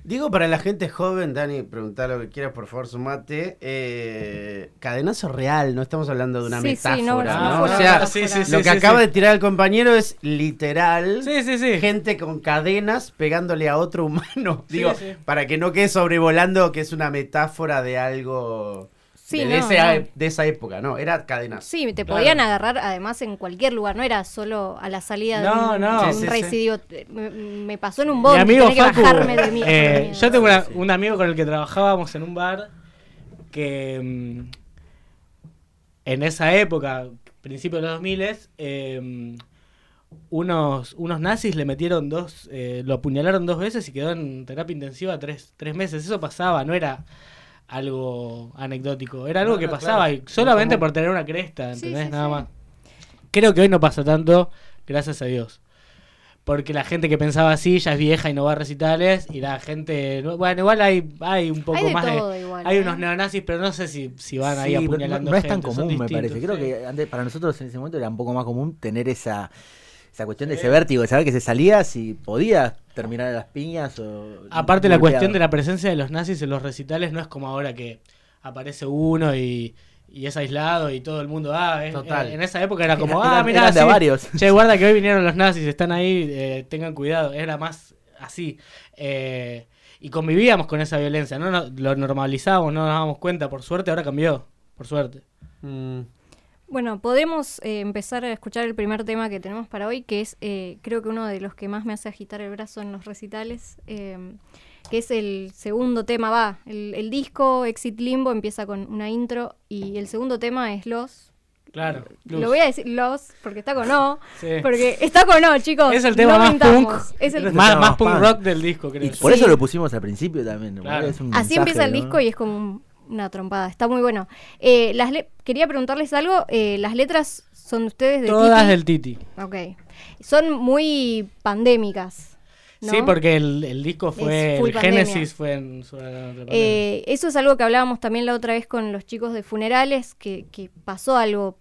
[0.04, 3.58] Digo para la gente joven, Dani, preguntar lo que quieras, por favor, sumate.
[3.62, 7.34] Eh, cadenazo real, no estamos hablando de una Sí, sí, metáfora.
[7.36, 7.58] no, ¿no?
[7.58, 9.06] no, O sea, no, sí, sí, lo que sí, acaba sí.
[9.06, 11.22] de tirar el compañero es literal.
[11.24, 11.80] Sí, sí, sí.
[11.80, 14.66] Gente con cadenas pegándole a otro humano.
[14.72, 15.14] Sí, Digo, sí.
[15.24, 18.90] para que no quede sobrevolando que es una metáfora de algo
[19.32, 20.08] Sí, de, no, ese- no.
[20.14, 20.98] de esa época, ¿no?
[20.98, 21.68] Era cadenazo.
[21.68, 22.20] Sí, te Claro.
[22.20, 25.82] podían agarrar además en cualquier lugar, no era solo a la salida No, de un,
[25.82, 26.06] no.
[26.06, 26.56] de Sí, un sí, race sí.
[26.56, 29.36] y digo, te- me, me pasó en un Mi bondi, amigo tenía que Facu, bajarme
[29.38, 29.62] de mí.
[29.66, 32.70] eh, yo tengo una- un amigo con el que trabajábamos en un bar
[33.52, 34.52] que mm,
[36.06, 37.08] en esa época,
[37.42, 39.36] principio de los 2000, eh,
[40.30, 44.74] unos, unos nazis le metieron dos, eh, lo apuñalaron dos veces y quedó en terapia
[44.74, 46.04] intensiva tres, tres meses.
[46.06, 47.06] Eso pasaba, no era
[47.72, 50.14] algo anecdótico, era algo No, que no, pasaba claro.
[50.14, 52.06] y solamente por tener una cresta, ¿entendés?
[52.06, 52.32] sí, Nada sí.
[52.32, 52.46] más.
[53.32, 54.52] Creo que hoy no pasa tanto,
[54.86, 55.62] gracias a Dios.
[56.44, 59.28] Porque la gente que pensaba así ya es vieja y no va a recitales.
[59.32, 60.22] Y la gente.
[60.24, 62.42] no- Bueno, igual hay, hay un poco Hay de más todo de.
[62.42, 62.82] igual, hay ¿eh?
[62.82, 65.30] unos neonazis, pero no sé si, si van ahí no- apuñalando.
[65.30, 66.42] no, es tan común, me parece.
[66.42, 66.62] Creo sí.
[66.62, 69.52] que antes, para nosotros en ese momento era un poco más común tener esa,
[70.14, 73.46] esa cuestión de ese vértigo, de saber que se salía si podías terminar a las
[73.46, 74.44] piñas o.
[74.52, 75.00] Aparte, la golpeado.
[75.00, 78.00] cuestión de la presencia de los nazis en los recitales no es como ahora que
[78.42, 79.74] aparece uno y,
[80.10, 81.54] y es aislado y todo el mundo.
[81.56, 82.28] Ah, es- Total.
[82.32, 83.24] En esa época era como.
[83.24, 84.28] Eran- ah, de sí, varios.
[84.36, 87.32] Che, guarda que hoy vinieron los nazis, están ahí, eh, tengan cuidado.
[87.34, 88.58] Era más así.
[88.98, 89.68] Eh,
[90.02, 93.50] y convivíamos con esa violencia, no, No, lo normalizábamos, no nos dábamos cuenta.
[93.50, 94.46] Por suerte, ahora cambió.
[94.76, 95.22] Por suerte.
[95.62, 96.02] Mm.
[96.72, 100.38] Bueno, podemos eh, empezar a escuchar el primer tema que tenemos para hoy, que es
[100.40, 103.04] eh, creo que uno de los que más me hace agitar el brazo en los
[103.04, 104.18] recitales, eh,
[104.90, 109.56] que es el segundo tema, va, el, el disco Exit Limbo empieza con una intro
[109.68, 111.28] y el segundo tema es Los.
[111.74, 112.06] Claro.
[112.26, 112.40] Luz.
[112.42, 114.48] Lo voy a decir Los porque está con O, Sí.
[114.62, 115.94] porque está con O, chicos.
[115.94, 116.92] Es el tema no más punk.
[117.20, 119.04] Es el- Pero más, tema más punk rock del disco, creo.
[119.04, 119.40] Y por Sí.
[119.40, 120.76] eso lo pusimos al principio también.
[120.76, 120.84] ¿no?
[120.84, 121.08] Claro.
[121.08, 122.00] Es un Así mensaje, empieza el ¿no?
[122.00, 123.68] disco y es como un- una trompada.
[123.68, 124.28] Está muy bueno.
[124.60, 126.46] Eh, las le- quería preguntarles algo.
[126.48, 128.70] eh, las letras son de ustedes de Todas Titi?
[128.70, 129.18] del Titi.
[129.42, 129.56] Ok.
[130.20, 132.38] Son muy pandémicas.
[132.82, 132.90] ¿no?
[132.92, 134.58] Sí, porque el, el disco fue.
[134.58, 134.74] El.
[134.80, 135.84] Génesis fue en.
[136.48, 140.16] Eh, eso es algo que hablábamos también la otra vez con los chicos de funerales,
[140.16, 141.58] que, que pasó algo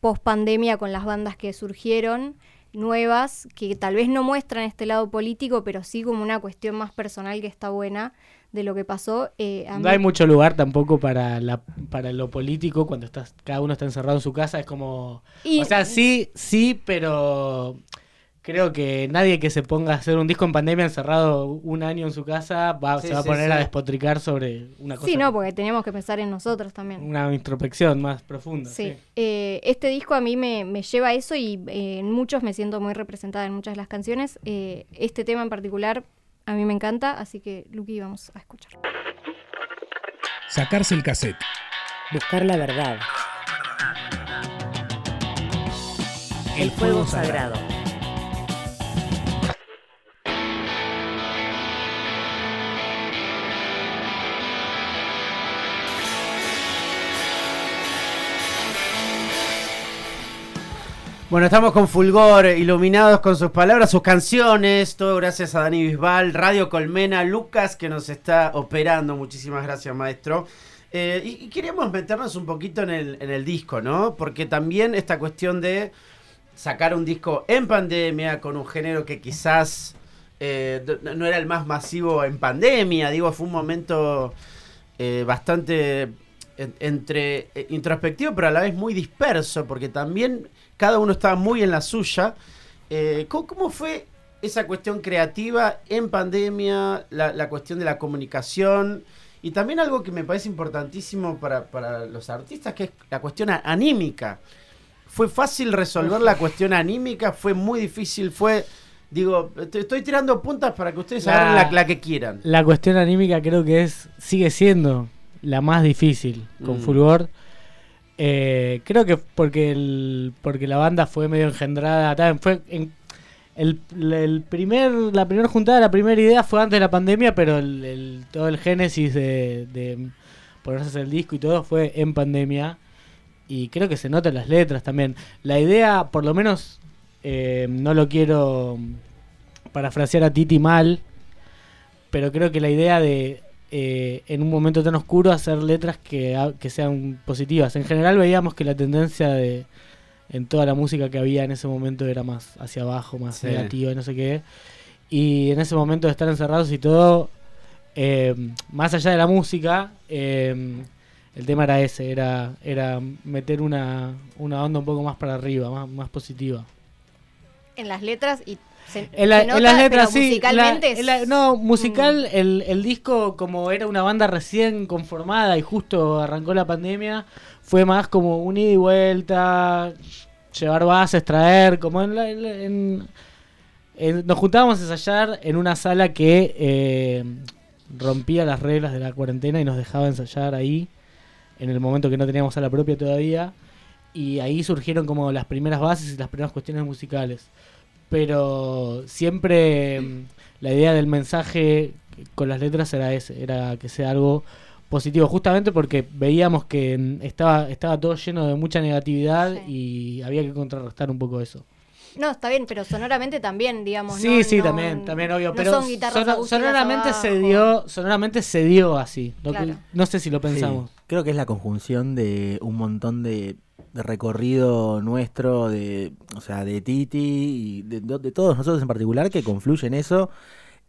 [0.00, 2.36] post pandemia con las bandas que surgieron
[2.72, 6.92] nuevas, que tal vez no muestran este lado político, pero sí como una cuestión más
[6.92, 8.12] personal que está buena
[8.54, 9.30] de lo que pasó.
[9.36, 13.34] Eh, a No mí- hay mucho lugar tampoco para la para lo político cuando estás
[13.44, 17.76] cada uno está encerrado en su casa es como Y- o sea sí sí pero
[18.42, 22.06] creo que nadie que se ponga a hacer un disco en pandemia encerrado un año
[22.06, 23.52] en su casa va, Sí, se va a poner sí.
[23.52, 25.08] a despotricar sobre una cosa.
[25.08, 27.02] Sí, no, porque teníamos que pensar en nosotros también.
[27.02, 28.68] Una introspección más profunda.
[28.70, 28.96] Sí, sí.
[29.16, 32.52] Eh, este disco a mí me, me lleva a eso y eh, en muchos me
[32.52, 34.38] siento muy representada en muchas de las canciones.
[34.44, 36.04] Eh, este tema en particular
[36.46, 38.72] a mí me encanta, así que Luqui vamos a escuchar.
[40.48, 41.38] Sacarse el cassette.
[42.12, 42.98] Buscar la verdad.
[46.56, 47.73] El fuego sagrado.
[61.34, 66.32] Bueno, estamos con Fulgor, iluminados con sus palabras, sus canciones, todo gracias a Dani Bisbal,
[66.32, 70.46] Radio Colmena, Lucas que nos está operando, muchísimas gracias maestro.
[70.92, 74.14] Eh, y, queríamos meternos un poquito en el, disco, ¿no?
[74.14, 75.90] Porque también esta cuestión de
[76.54, 79.96] sacar un disco en pandemia con un género que quizás
[80.38, 84.32] eh, no era el más masivo en pandemia, digo, fue un momento
[85.00, 86.02] eh, bastante
[86.56, 91.36] en- entre eh, introspectivo, pero a la vez muy disperso, porque también cada uno estaba
[91.36, 92.34] muy en la suya.
[92.90, 94.06] Eh, ¿cómo, cómo fue
[94.42, 99.04] esa cuestión creativa en pandemia, la, la cuestión de la comunicación?
[99.42, 103.50] Y también algo que me parece importantísimo para, para los artistas, que es la cuestión
[103.50, 104.38] anímica.
[105.06, 107.32] ¿Fue fácil resolver la cuestión anímica?
[107.32, 108.30] ¿Fue muy difícil?
[108.30, 108.64] ¿Fue...?
[109.10, 112.40] Digo, estoy tirando puntas para que ustedes La- la, la que quieran.
[112.42, 115.08] La cuestión anímica creo que es sigue siendo
[115.42, 116.82] la más difícil con Mm.
[116.82, 117.28] Fulgor.
[118.16, 122.14] Eh, creo que porque el, porque la banda fue medio engendrada.
[122.14, 122.60] también fue
[123.56, 127.60] el, primer, la primera juntada, la primera idea fue antes de la pandemia, pero
[128.30, 130.10] todo el génesis de, de
[130.62, 132.78] ponerse el disco y todo fue en pandemia.
[133.46, 135.16] Y creo que se nota en las letras también.
[135.42, 136.80] La idea, por lo menos,
[137.22, 138.78] eh, no lo quiero
[139.72, 141.00] parafrasear a Titi mal,
[142.10, 146.36] pero creo que la idea de eh, en un momento tan oscuro hacer letras que,
[146.60, 147.74] que sean positivas.
[147.76, 149.66] En general veíamos que la tendencia de
[150.30, 153.46] en toda la música que había en ese momento era más hacia abajo, más Sí.
[153.48, 154.42] negativa y no sé qué.
[155.10, 157.28] Y en ese momento de estar encerrados y todo,
[157.94, 158.34] eh,
[158.72, 160.82] más allá de la música, eh,
[161.36, 165.70] el tema era ese, era, era meter una, una onda un poco más para arriba,
[165.70, 166.64] más, más positiva.
[167.76, 170.28] En las letras y se, En, la- se nota, en las letras pero sí.
[170.28, 172.36] musicalmente la- es- en la- no, musical, Mm.
[172.36, 177.26] el, el disco, como era una banda recién conformada y justo arrancó la pandemia,
[177.62, 179.92] fue más como un ida y vuelta,
[180.58, 183.08] llevar bases, traer, como en, la- en la- en-
[183.96, 187.24] en- nos juntábamos a ensayar en una sala que eh,
[187.96, 190.88] rompía las reglas de la cuarentena y nos dejaba ensayar ahí,
[191.60, 193.52] en el momento que no teníamos sala propia todavía.
[194.12, 197.48] Y ahí surgieron como las primeras bases y las primeras cuestiones musicales
[198.08, 200.24] pero siempre mm,
[200.60, 201.92] la idea del mensaje
[202.34, 204.44] con las letras era ese, era que sea algo
[204.88, 210.42] positivo, justamente porque veíamos que mm, estaba, estaba todo lleno de mucha negatividad y había
[210.42, 211.64] que contrarrestar un poco eso.
[212.16, 214.20] No, está bien, pero sonoramente también, digamos.
[214.20, 218.64] Sí, no- sí, no- también, también obvio, no pero son sonoramente se dio, sonoramente se
[218.64, 219.34] dio así.
[219.42, 219.74] Lo que- Claro.
[219.92, 220.90] no sé si lo pensamos.
[220.90, 223.56] Sí, creo que es la conjunción de un montón de,
[223.92, 228.00] de recorrido nuestro, de, o sea, de Titi y de,
[228.32, 230.30] todos nosotros en particular, que confluye en eso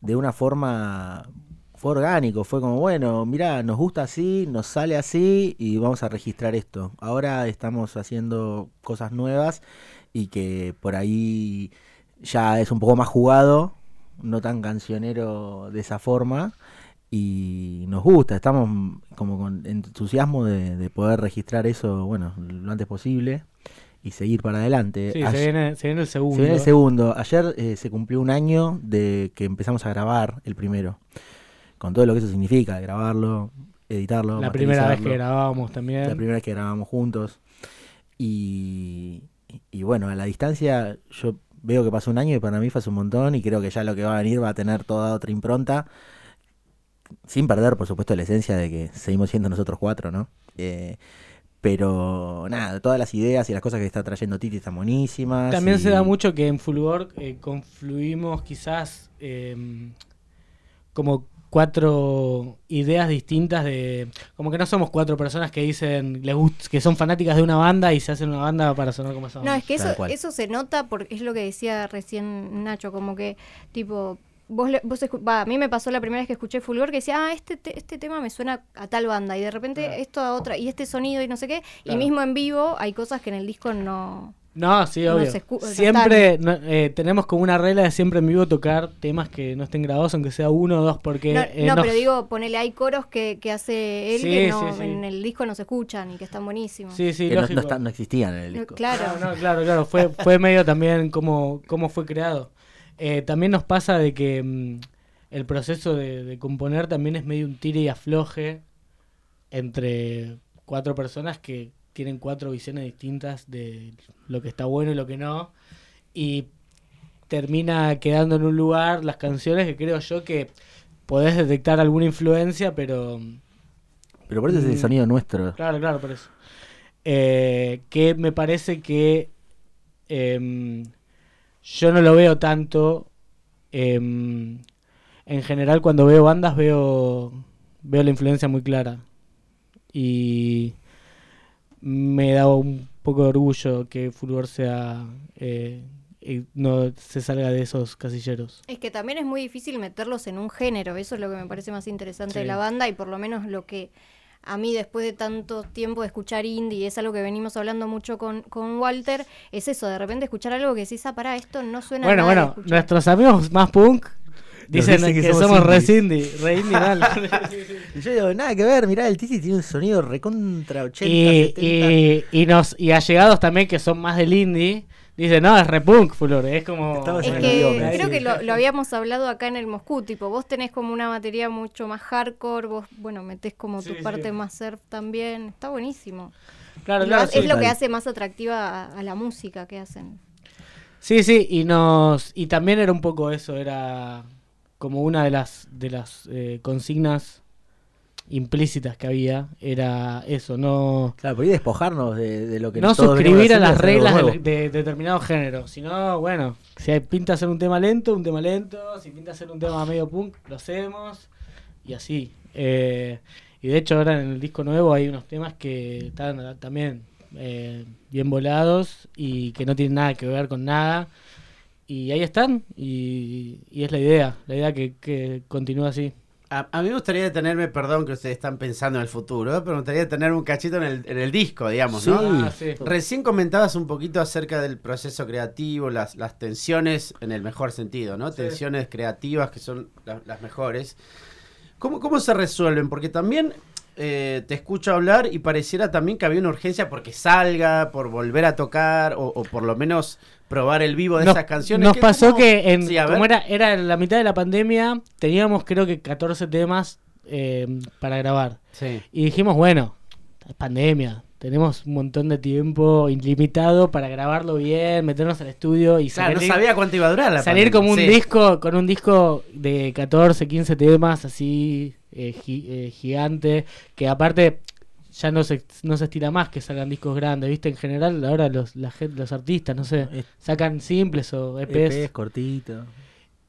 [0.02, 1.30] de una forma.
[1.76, 6.10] Fue orgánico, fue como, bueno, mira, nos gusta así, nos sale así y vamos a
[6.10, 6.94] registrar esto.
[7.00, 9.62] Ahora estamos haciendo cosas nuevas
[10.14, 11.72] y que por ahí
[12.22, 13.76] ya es un poco más jugado,
[14.22, 16.54] no tan cancionero de esa forma
[17.18, 18.70] y nos gusta, estamos
[19.16, 23.44] como con entusiasmo de, de poder registrar eso, bueno, lo antes posible
[24.04, 25.12] y seguir para adelante.
[25.14, 26.36] Sí, Ayer- se viene, se viene el segundo.
[26.36, 27.14] se viene el segundo.
[27.18, 31.00] Ayer eh, se cumplió un año de que empezamos a grabar el primero,
[31.78, 33.52] con todo lo que eso significa, grabarlo,
[33.88, 34.42] editarlo.
[34.42, 36.10] la primera vez que grabábamos también.
[36.10, 37.40] La primera vez que grabamos juntos.
[38.18, 39.24] Y,
[39.72, 42.82] y bueno, a la distancia yo veo que pasó un año y para mí fue
[42.88, 45.14] un montón y creo que ya lo que va a venir va a tener toda
[45.14, 45.86] otra impronta.
[47.28, 50.28] Sin perder, por supuesto, la esencia de que seguimos siendo nosotros cuatro, ¿no?
[50.58, 50.98] Eh,
[51.62, 55.52] pero nada, todas las ideas y las cosas que está trayendo Titi están buenísimas.
[55.52, 59.56] También y- se da mucho que en Fulgor eh, confluimos quizás eh,
[60.94, 66.68] como cuatro ideas distintas de como que no somos cuatro personas que dicen les gust-
[66.70, 69.42] que son fanáticas de una banda y se hacen una banda para sonar como esa
[69.42, 69.76] No, es que
[70.12, 73.38] eso se nota porque es lo que decía recién Nacho, como que,
[73.72, 76.62] tipo, vos, le- vos escu- va, a mí me pasó la primera vez que escuché
[76.62, 79.52] Fulgor que decía, ah, este, te- este tema me suena a tal banda, y de
[79.52, 80.02] repente Claro.
[80.02, 82.94] esto a otra, y este sonido y no sé qué, y mismo en vivo hay
[82.94, 85.30] cosas que en el disco no, No, sí, obvio.
[85.30, 89.54] Sea, siempre no, eh, tenemos como una regla de siempre en vivo tocar temas que
[89.58, 91.34] no estén grabados, aunque sea uno o dos, porque...
[91.34, 94.72] No, eh, no, pero digo, ponele, hay coros que, que hace él Sí, que no,
[94.72, 94.84] sí, sí.
[94.86, 96.94] en el disco no se escuchan y que están buenísimos.
[96.96, 97.56] Sí, sí, que no, lógico.
[97.56, 98.76] no están- no existían en el No, disco.
[98.76, 99.04] claro.
[99.20, 99.86] No, no, claro, claro.
[99.86, 102.52] Fue, fue medio también cómo, cómo fue creado.
[102.98, 104.80] Eh, también nos pasa de que mm,
[105.32, 108.62] el proceso de, de componer también es medio un tire y afloje
[109.52, 113.94] entre cuatro personas que tienen cuatro visiones distintas de
[114.28, 115.52] lo que está bueno y lo que no.
[116.14, 116.48] Y
[117.28, 120.50] termina quedando en un lugar las canciones que creo yo que
[121.06, 123.20] podés detectar alguna influencia, pero...
[124.28, 124.78] Pero por eso es el Mm.
[124.78, 125.54] sonido nuestro.
[125.56, 126.30] Claro, claro, por eso.
[127.04, 129.30] Eh, que me parece que
[130.10, 130.84] em,
[131.66, 133.08] yo no lo veo tanto.
[133.72, 134.60] em,
[135.26, 137.34] en general, cuando veo bandas, veo,
[137.82, 139.00] veo la influencia muy clara.
[139.92, 140.74] Y
[141.82, 145.06] me da un poco de orgullo que Fulgor sea.
[145.36, 145.84] eh,
[146.22, 148.64] y no se salga de esos casilleros.
[148.68, 151.46] Es que también es muy difícil meterlos en un género, eso es lo que me
[151.46, 152.40] parece más interesante Sí.
[152.40, 153.92] de la banda y por lo menos lo que
[154.46, 157.88] a mí después de tanto tiempo de escuchar indie, y es algo que venimos hablando
[157.88, 161.64] mucho con, con Walter, es eso, de repente escuchar algo que decís, ah, pará, esto
[161.64, 162.72] no suena Bueno, nada bueno, escuchar".
[162.72, 164.06] nuestros amigos más punk
[164.68, 167.00] dicen dicen que, que somos somos re indie, re indie mal.
[167.96, 171.46] Y yo digo, nada que ver, mirá, el Titi tiene un sonido recontra 80, y,
[171.56, 171.62] 70.
[171.62, 174.86] y, y nos y allegados también que son más del indie
[175.18, 178.12] dicen no es repunk Fulor es como Es que idioma, creo sí.
[178.12, 181.50] que lo, lo habíamos hablado acá en el Moscú, tipo, vos tenés como una batería
[181.50, 184.32] mucho más hardcore, vos, bueno, metés como tu Sí, parte sí.
[184.32, 186.34] más surf también, está buenísimo.
[186.84, 190.20] claro es lo que hace más atractiva a, a la música que hacen.
[191.00, 194.26] sí sí y nos y también era un poco eso era
[194.78, 197.44] como una de las de las eh, consignas
[198.30, 203.54] implícitas que había era eso no Claro, ahí despojarnos de, de lo que no suscribir
[203.54, 208.16] a las reglas de, determinado género, sino bueno, si hay- pinta hacer un tema lento,
[208.16, 211.30] un tema lento, si pinta hacer un tema medio punk, lo hacemos
[211.86, 212.32] y así.
[212.56, 213.20] Eh,
[213.62, 217.04] y de hecho ahora en el disco nuevo hay unos temas que están también
[217.36, 221.08] eh, bien volados y que no tienen nada que ver con nada.
[221.88, 226.14] Y ahí están y, y es la idea, la idea que, que continúa así.
[226.50, 229.62] A, a mí me gustaría detenerme, perdón que ustedes están pensando en el futuro, ¿eh?
[229.62, 232.20] pero me gustaría detener un cachito en el, en el disco, digamos, ¿no?
[232.20, 232.44] Sí.
[232.46, 232.76] Ah, sí.
[232.86, 238.16] Recién comentabas un poquito acerca del proceso creativo, las, las tensiones en el mejor sentido,
[238.18, 238.30] ¿no?
[238.32, 238.38] Sí.
[238.38, 240.98] Tensiones creativas que son la- las mejores.
[241.80, 242.90] ¿Cómo, ¿Cómo se resuelven?
[242.90, 243.54] Porque también
[243.98, 248.46] eh, te escucho hablar y pareciera también que había una urgencia porque salga, por volver
[248.46, 251.86] a tocar o, o por lo menos probar el vivo de Nos, esas canciones.
[251.86, 255.64] nos ¿Qué- pasó que en, Sí, como era, era la mitad de la pandemia, teníamos
[255.64, 257.68] creo que 14 temas eh,
[258.00, 258.60] para grabar.
[258.72, 259.02] Sí.
[259.12, 259.96] Y dijimos, bueno,
[260.58, 266.36] pandemia, tenemos un montón de tiempo ilimitado para grabarlo bien, meternos al estudio y Claro,
[266.36, 267.80] no salir, sabía cuánto iba a durar la salir pandemia.
[267.80, 268.08] como un Sí.
[268.08, 274.62] disco, con un disco de 14, 15 temas así eh, gi- eh, gigante, que aparte
[275.12, 277.70] ya no se, no se estira más que salgan discos grandes, ¿viste?
[277.70, 280.08] En general ahora los, la los artistas, no sé,
[280.40, 281.96] sacan simples o EPs.
[281.96, 282.86] EPs, cortito.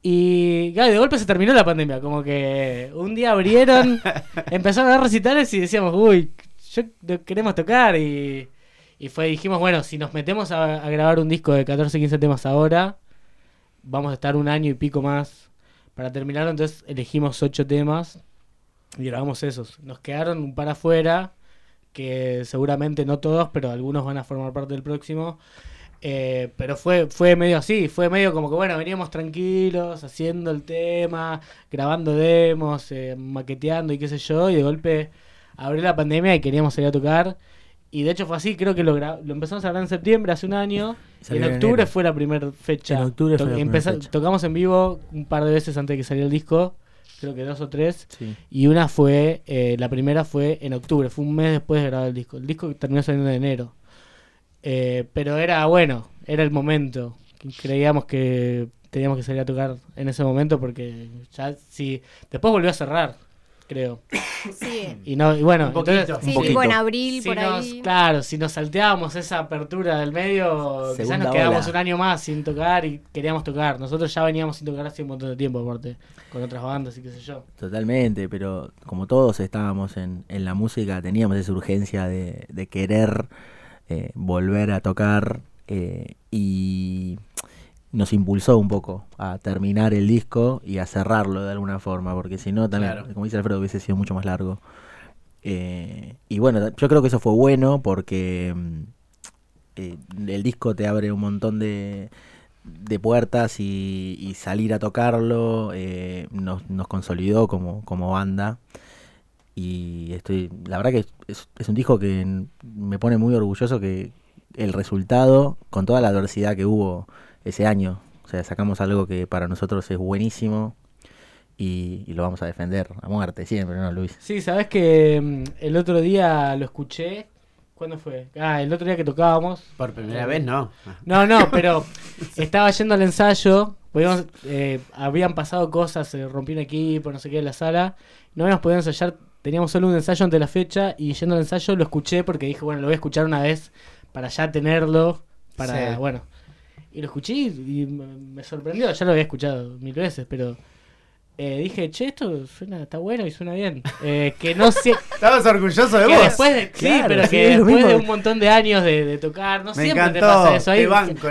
[0.01, 3.99] Y claro, de golpe se terminó la pandemia, como que un día abrieron,
[4.51, 6.31] empezaron a dar recitales y decíamos, uy,
[6.71, 8.47] yo queremos tocar y,
[8.99, 12.17] y fue, dijimos, bueno, si nos metemos a, a grabar un disco de 14, 15
[12.19, 12.97] temas ahora,
[13.83, 15.49] vamos a estar un año y pico más
[15.95, 18.23] para terminarlo, entonces elegimos 8 temas
[18.97, 19.79] grabamos esos.
[19.81, 21.33] Nos quedaron un par afuera,
[21.93, 25.39] que seguramente no todos, pero algunos van a formar parte del próximo.
[26.01, 30.61] Eh, pero fue, fue medio así, fue medio como que bueno, veníamos tranquilos, haciendo el
[30.61, 35.09] tema, grabando demos, eh, maqueteando y qué sé yo, y de golpe
[35.55, 37.37] abrió la pandemia y queríamos salir a tocar.
[37.89, 40.45] Y de hecho fue así, creo que lo, lo empezamos a grabar en septiembre, hace
[40.45, 42.97] un año, y Salió en en octubre fue la primera fecha.
[42.97, 44.11] En octubre fue la primera fecha.
[44.11, 46.75] Tocamos en vivo un par de veces antes de que saliera el disco,
[47.19, 48.07] creo que dos o tres.
[48.09, 48.35] Sí.
[48.49, 52.07] Y una fue, eh, la primera fue en octubre, fue un mes después de grabar
[52.09, 52.37] el disco.
[52.37, 53.73] El disco terminó saliendo en enero.
[54.63, 57.17] Eh, pero era bueno, era el momento.
[57.61, 62.01] Creíamos que teníamos que salir a tocar en ese momento porque ya sí.
[62.31, 63.17] Después volvió a cerrar,
[63.67, 63.99] creo.
[64.53, 65.91] Sí, Y no, y bueno, Un poquito.
[65.99, 66.25] entonces.
[66.31, 67.81] sí Un tipo en abril, si por nos- ahí.
[67.81, 71.71] claro, si nos salteábamos esa apertura del medio, quizás nos quedábamos ola.
[71.71, 73.79] un año más sin tocar y queríamos tocar.
[73.79, 75.97] Nosotros ya veníamos sin tocar hace un montón de tiempo, aparte,
[76.31, 77.43] con otras bandas y qué sé yo.
[77.59, 83.25] Totalmente, pero como todos estábamos en, en la música, teníamos esa urgencia de, de querer
[83.89, 87.19] eh, volver a tocar eh, y
[87.91, 92.37] nos impulsó un poco a terminar el disco y a cerrarlo de alguna forma, porque
[92.37, 93.13] si no, también, Claro.
[93.13, 94.59] como dice Alfredo, hubiese sido mucho más largo.
[95.43, 98.81] Eh, y bueno, yo creo que eso fue bueno porque mm,
[99.77, 102.09] eh, el disco te abre un montón de,
[102.63, 108.59] de puertas y, y salir a tocarlo eh, nos, nos consolidó como, como banda.
[109.55, 114.11] Y estoy, la verdad que es, es un disco que me pone muy orgulloso que
[114.55, 117.07] el resultado, con toda la adversidad que hubo
[117.49, 120.75] ese año, o sea, sacamos algo que para nosotros es buenísimo
[121.57, 124.15] y, y lo vamos a defender a muerte siempre, ¿no, Luis?
[124.19, 127.27] Sí, sabes que mm, el otro día lo escuché.
[127.73, 128.27] ¿Cuándo fue?
[128.39, 129.61] Ah, el otro día que tocábamos.
[129.77, 130.71] Por primera vez, no.
[131.05, 131.85] No, no, pero
[132.35, 133.75] estaba yendo al ensayo.
[133.93, 137.95] podíamos- eh, habían pasado cosas, se rompió un equipo, no sé qué en la sala.
[138.33, 139.15] No habíamos podido ensayar.
[139.43, 140.95] Teníamos solo un ensayo ante la fecha.
[140.97, 143.71] Y yendo al ensayo lo escuché porque dije, bueno, lo voy a escuchar una vez
[144.11, 145.21] para ya tenerlo.
[145.55, 145.97] Para, Sí.
[145.99, 146.21] bueno.
[146.97, 148.91] Y lo escuché y me me sorprendió.
[148.91, 150.57] Ya lo había escuchado mil veces, pero.
[151.37, 153.83] eh, dije, che, esto suena, está bueno y suena bien.
[154.01, 154.91] Eh, que no sé.
[155.13, 156.23] Estabas orgulloso de Que vos.
[156.23, 158.83] después de, sí, Claro, pero sí, que es lo después de un montón de años
[158.83, 160.71] de, de tocar, no Me siempre te encantó, pasa eso.
[160.73, 160.85] te Ahí,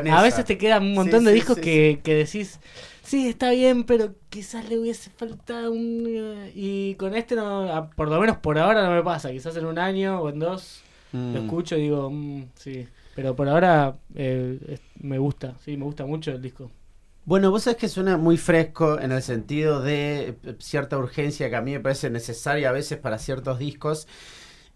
[0.08, 0.22] a esa.
[0.22, 2.60] veces te quedan un montón Sí, de discos sí, que, que decís,
[3.02, 6.04] sí, está bien, pero quizás le hubiese faltado un...
[6.06, 9.30] eh, Y con este, no, por lo menos por ahora no me pasa.
[9.32, 11.36] Quizás en un año o en dos lo Mm.
[11.40, 12.88] escucho y digo, mm, sí.
[13.16, 16.70] Pero por ahora eh, es- me gusta, sí, me gusta mucho el disco.
[17.24, 21.56] Bueno, vos sabés que suena muy fresco en el sentido de eh, cierta urgencia que
[21.56, 24.06] a mí me parece necesaria a veces para ciertos discos.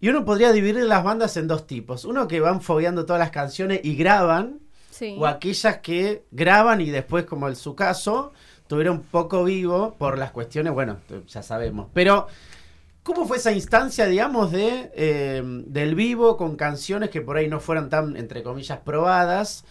[0.01, 2.03] Y uno podría dividir las bandas en dos tipos.
[2.03, 5.15] Uno que van fogueando todas las canciones y graban, Sí.
[5.17, 8.33] o aquellas que graban y después, como en su caso,
[8.67, 11.87] tuvieron poco vivo por las cuestiones, bueno, ya sabemos.
[11.93, 12.27] Pero,
[13.03, 17.59] ¿cómo fue esa instancia, digamos, de eh, del vivo con canciones que por ahí no
[17.59, 19.65] fueran tan, entre comillas, probadas?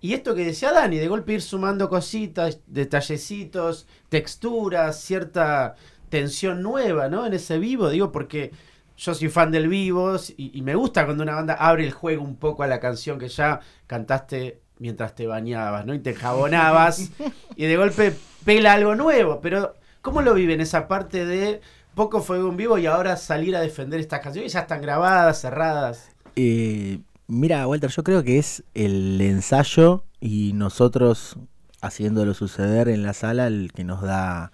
[0.00, 5.76] Y esto que decía Dani, de golpe ir sumando cositas, detallecitos, texturas, cierta
[6.10, 7.24] tensión nueva, ¿no?
[7.26, 8.52] En ese vivo, digo, porque
[8.96, 12.22] yo soy fan del vivo y, y me gusta cuando una banda abre el juego
[12.22, 15.94] un poco a la canción que ya cantaste mientras te bañabas, ¿no?
[15.94, 17.10] Y te jabonabas
[17.56, 18.14] y de golpe
[18.44, 21.60] pela algo nuevo, pero ¿cómo lo viven esa parte de
[21.94, 24.52] poco fuego en vivo y ahora salir a defender estas canciones?
[24.52, 26.10] Ya están grabadas, cerradas.
[26.36, 31.36] Eh, mira, Walter, yo creo que es el ensayo y nosotros
[31.80, 34.50] haciéndolo suceder en la sala el que nos da,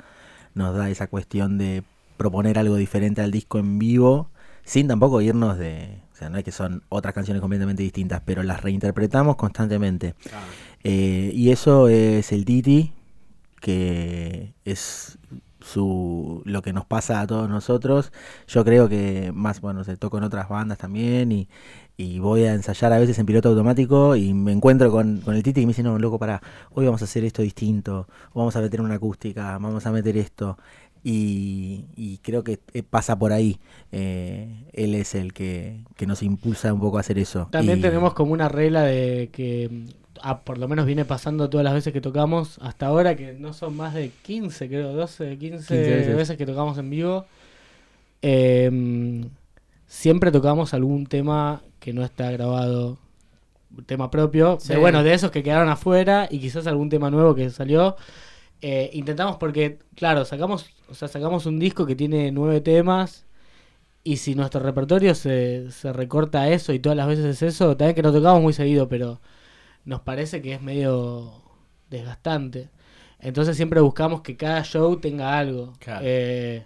[0.54, 1.84] nos da esa cuestión de
[2.16, 4.30] proponer algo diferente al disco en vivo,
[4.64, 6.02] sin tampoco irnos de...
[6.12, 10.14] O sea, no es que son otras canciones completamente distintas, pero las reinterpretamos constantemente.
[10.84, 12.92] Eh, y eso es el Titi,
[13.60, 15.18] que es
[15.62, 18.12] su lo que nos pasa a todos nosotros.
[18.46, 21.48] Yo creo que más, bueno, se toco en otras bandas también y,
[21.96, 25.42] y voy a ensayar a veces en piloto automático y me encuentro con, con el
[25.42, 26.40] Titi y me dice, no, loco, para,
[26.70, 30.56] hoy vamos a hacer esto distinto, vamos a meter una acústica, vamos a meter esto.
[31.02, 33.58] Y, y creo que eh, pasa por ahí.
[33.92, 37.48] Eh, él es el que, que nos impulsa un poco a hacer eso.
[37.50, 39.86] También Y- tenemos como una regla de que, mm,
[40.22, 43.52] ah, por lo menos viene pasando todas las veces que tocamos hasta ahora, que no
[43.54, 46.16] son más de 15, creo, 12, 15, 15 veces.
[46.16, 46.36] veces.
[46.36, 47.24] que tocamos en vivo.
[48.22, 49.22] eh, mm,
[49.86, 52.98] siempre tocamos algún tema que no está grabado,
[53.76, 54.58] un tema propio.
[54.60, 54.74] Sí.
[54.74, 57.96] De, bueno, de esos que quedaron afuera y quizás algún tema nuevo que salió.
[58.62, 63.26] Eh, intentamos porque, claro, sacamos, o sea, sacamos un disco que tiene nueve temas.
[64.02, 67.76] Y si nuestro repertorio se, se recorta a eso y todas las veces es eso,
[67.76, 69.20] también que lo tocamos muy seguido, pero
[69.84, 71.42] nos parece que es medio
[71.90, 72.70] desgastante.
[73.18, 75.74] Entonces siempre buscamos que cada show tenga algo.
[75.80, 76.00] Claro.
[76.04, 76.64] eh,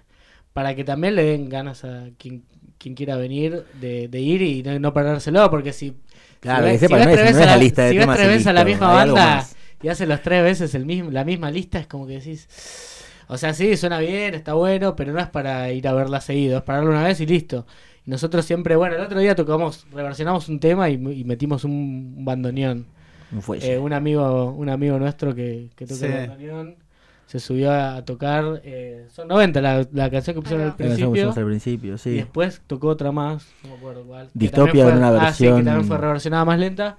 [0.52, 2.44] para que también le den ganas a quien,
[2.78, 5.96] quien quiera venir de, de ir y no, no perdérselo, porque si,
[6.38, 7.96] Claro, si que ves- sepa, si no ves es- tres no la lista de si
[7.96, 9.46] ves temas tres veces a la misma banda.
[9.84, 12.48] Y hace los tres veces el mismo, la misma lista, es como que decís...
[13.26, 16.58] O sea, sí, suena bien, está bueno, pero no es para ir a verla seguido,
[16.58, 17.66] es para verla una vez y listo.
[18.06, 22.14] Y nosotros siempre, bueno, el otro día tocamos, reversionamos un tema y, y metimos un,
[22.18, 22.86] un bandoneón.
[23.32, 23.56] Un.
[23.62, 26.04] Eh, un amigo un amigo nuestro que, que toca Sí.
[26.04, 26.76] el bandoneón
[27.26, 31.08] se subió a tocar, eh, son 90 la, la canción que pusieron al principio.
[31.10, 32.10] pusimos al principio, Y sí.
[32.10, 34.28] después tocó otra más, no me acuerdo cuál.
[34.34, 36.98] Distopia en una ah, sí, que versión- también fue reversionada más lenta.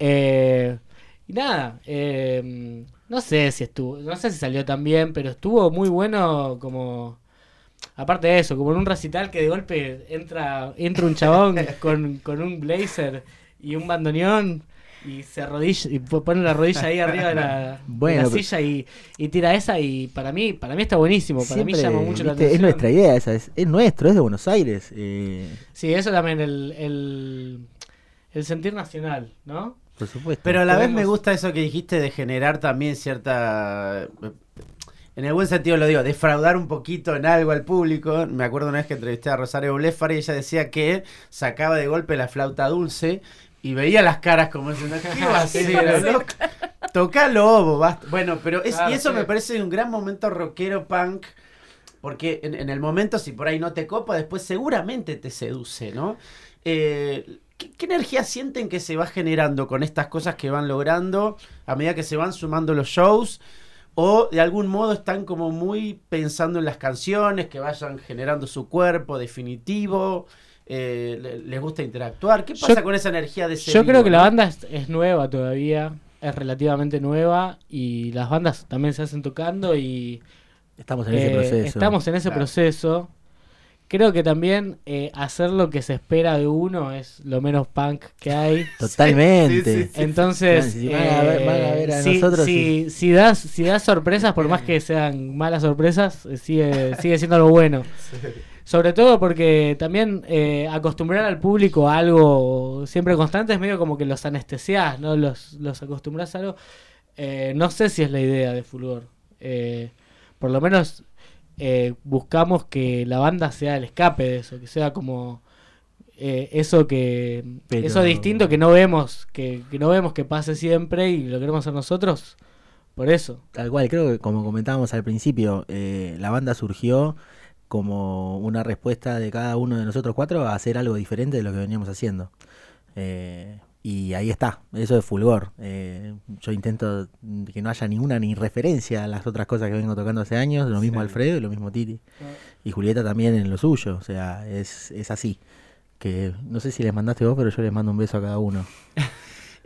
[0.00, 0.78] Eh,
[1.26, 5.70] y nada, eh, no sé si estuvo, no sé si salió tan bien, pero estuvo
[5.70, 7.18] muy bueno como...
[7.96, 12.18] Aparte de eso, como en un recital que de golpe entra, entra un chabón con,
[12.18, 13.24] con un blazer
[13.60, 14.62] y un bandoneón
[15.04, 18.86] y se arrodilla y po- pone la rodilla ahí arriba de la, de silla y,
[19.18, 22.32] y tira esa y para mí para mí está buenísimo, para mí llama mucho la
[22.32, 22.54] atención.
[22.54, 24.90] Es nuestra idea esa, es, es nuestro, es de Buenos Aires.
[24.96, 27.58] eh, Sí, eso también, el, el,
[28.32, 29.76] el sentir nacional, ¿no?
[29.98, 30.42] Por supuesto.
[30.42, 34.08] Pero a la vez me gusta eso que dijiste de generar también cierta...
[35.16, 38.26] En el buen sentido lo digo, defraudar un poquito en algo al público.
[38.26, 41.86] Me acuerdo una vez que entrevisté a Rosario Blefari y ella decía que sacaba de
[41.86, 43.22] golpe la flauta dulce
[43.62, 46.26] Y veía las caras como diciendo, ¿qué va a hacer?
[46.92, 48.06] Toca lobo, basta.
[48.10, 49.14] Bueno, pero es, Claro, y eso sí.
[49.14, 51.26] me parece un gran momento rockero punk.
[52.00, 55.92] Porque en, en el momento, si por ahí no te copa, después seguramente te seduce,
[55.92, 56.18] ¿no?
[56.64, 61.36] Eh, ¿qué, qué energía sienten que se va generando con estas cosas que van logrando
[61.66, 63.40] a medida que se van sumando los shows?
[63.96, 68.68] ¿O de algún modo están como muy pensando en las canciones, que vayan generando su
[68.68, 70.26] cuerpo definitivo?
[70.66, 72.44] Eh, le- ¿Les gusta interactuar?
[72.44, 74.88] ¿Qué pasa Yo- con esa energía de ese Yo creo que la banda es, es
[74.88, 80.22] nueva todavía, es relativamente nueva y las bandas también se hacen tocando y
[80.76, 81.66] Estamos en ese eh, proceso.
[81.66, 82.38] estamos en ese Claro.
[82.40, 83.08] proceso.
[83.86, 88.04] Creo que también eh, hacer lo que se espera de uno es lo menos punk
[88.18, 88.64] que hay.
[88.78, 89.62] Totalmente.
[89.64, 90.00] Sí, sí, sí.
[90.02, 93.62] Entonces, si van a ver- van a ver a si, nosotros si- si das, si
[93.62, 97.82] das sorpresas, por más que sean malas sorpresas, eh, sigue, sigue siendo algo bueno.
[98.64, 103.98] Sobre todo porque también eh, acostumbrar al público a algo siempre constante es medio como
[103.98, 105.14] que los anestesiás, ¿no?
[105.16, 106.56] Los, los acostumbras a algo.
[107.16, 109.04] Eh, no sé si es la idea de Fulgor.
[109.38, 109.90] Eh,
[110.38, 111.04] por lo menos
[111.58, 115.42] eh, buscamos que la banda sea el escape de eso, que sea como
[116.16, 120.54] eh, eso que Pero- eso distinto que no vemos que, que no vemos que pase
[120.54, 122.36] siempre y lo queremos hacer nosotros
[122.94, 123.40] por eso.
[123.50, 127.16] Tal cual, creo que como comentábamos al principio, eh, la banda surgió
[127.66, 131.50] como una respuesta de cada uno de nosotros cuatro a hacer algo diferente de lo
[131.50, 132.30] que veníamos haciendo.
[132.94, 135.52] Eh, y ahí está, eso es fulgor.
[135.58, 137.06] Eh, yo intento
[137.52, 140.70] que no haya ninguna ni referencia a las otras cosas que vengo tocando hace años,
[140.70, 141.02] lo mismo Sí.
[141.02, 142.00] Alfredo y lo mismo Titi.
[142.64, 145.38] Y Julieta también en lo suyo, o sea, es, es así.
[145.98, 148.38] Que no sé si les mandaste vos, pero yo les mando un beso a cada
[148.38, 148.64] uno.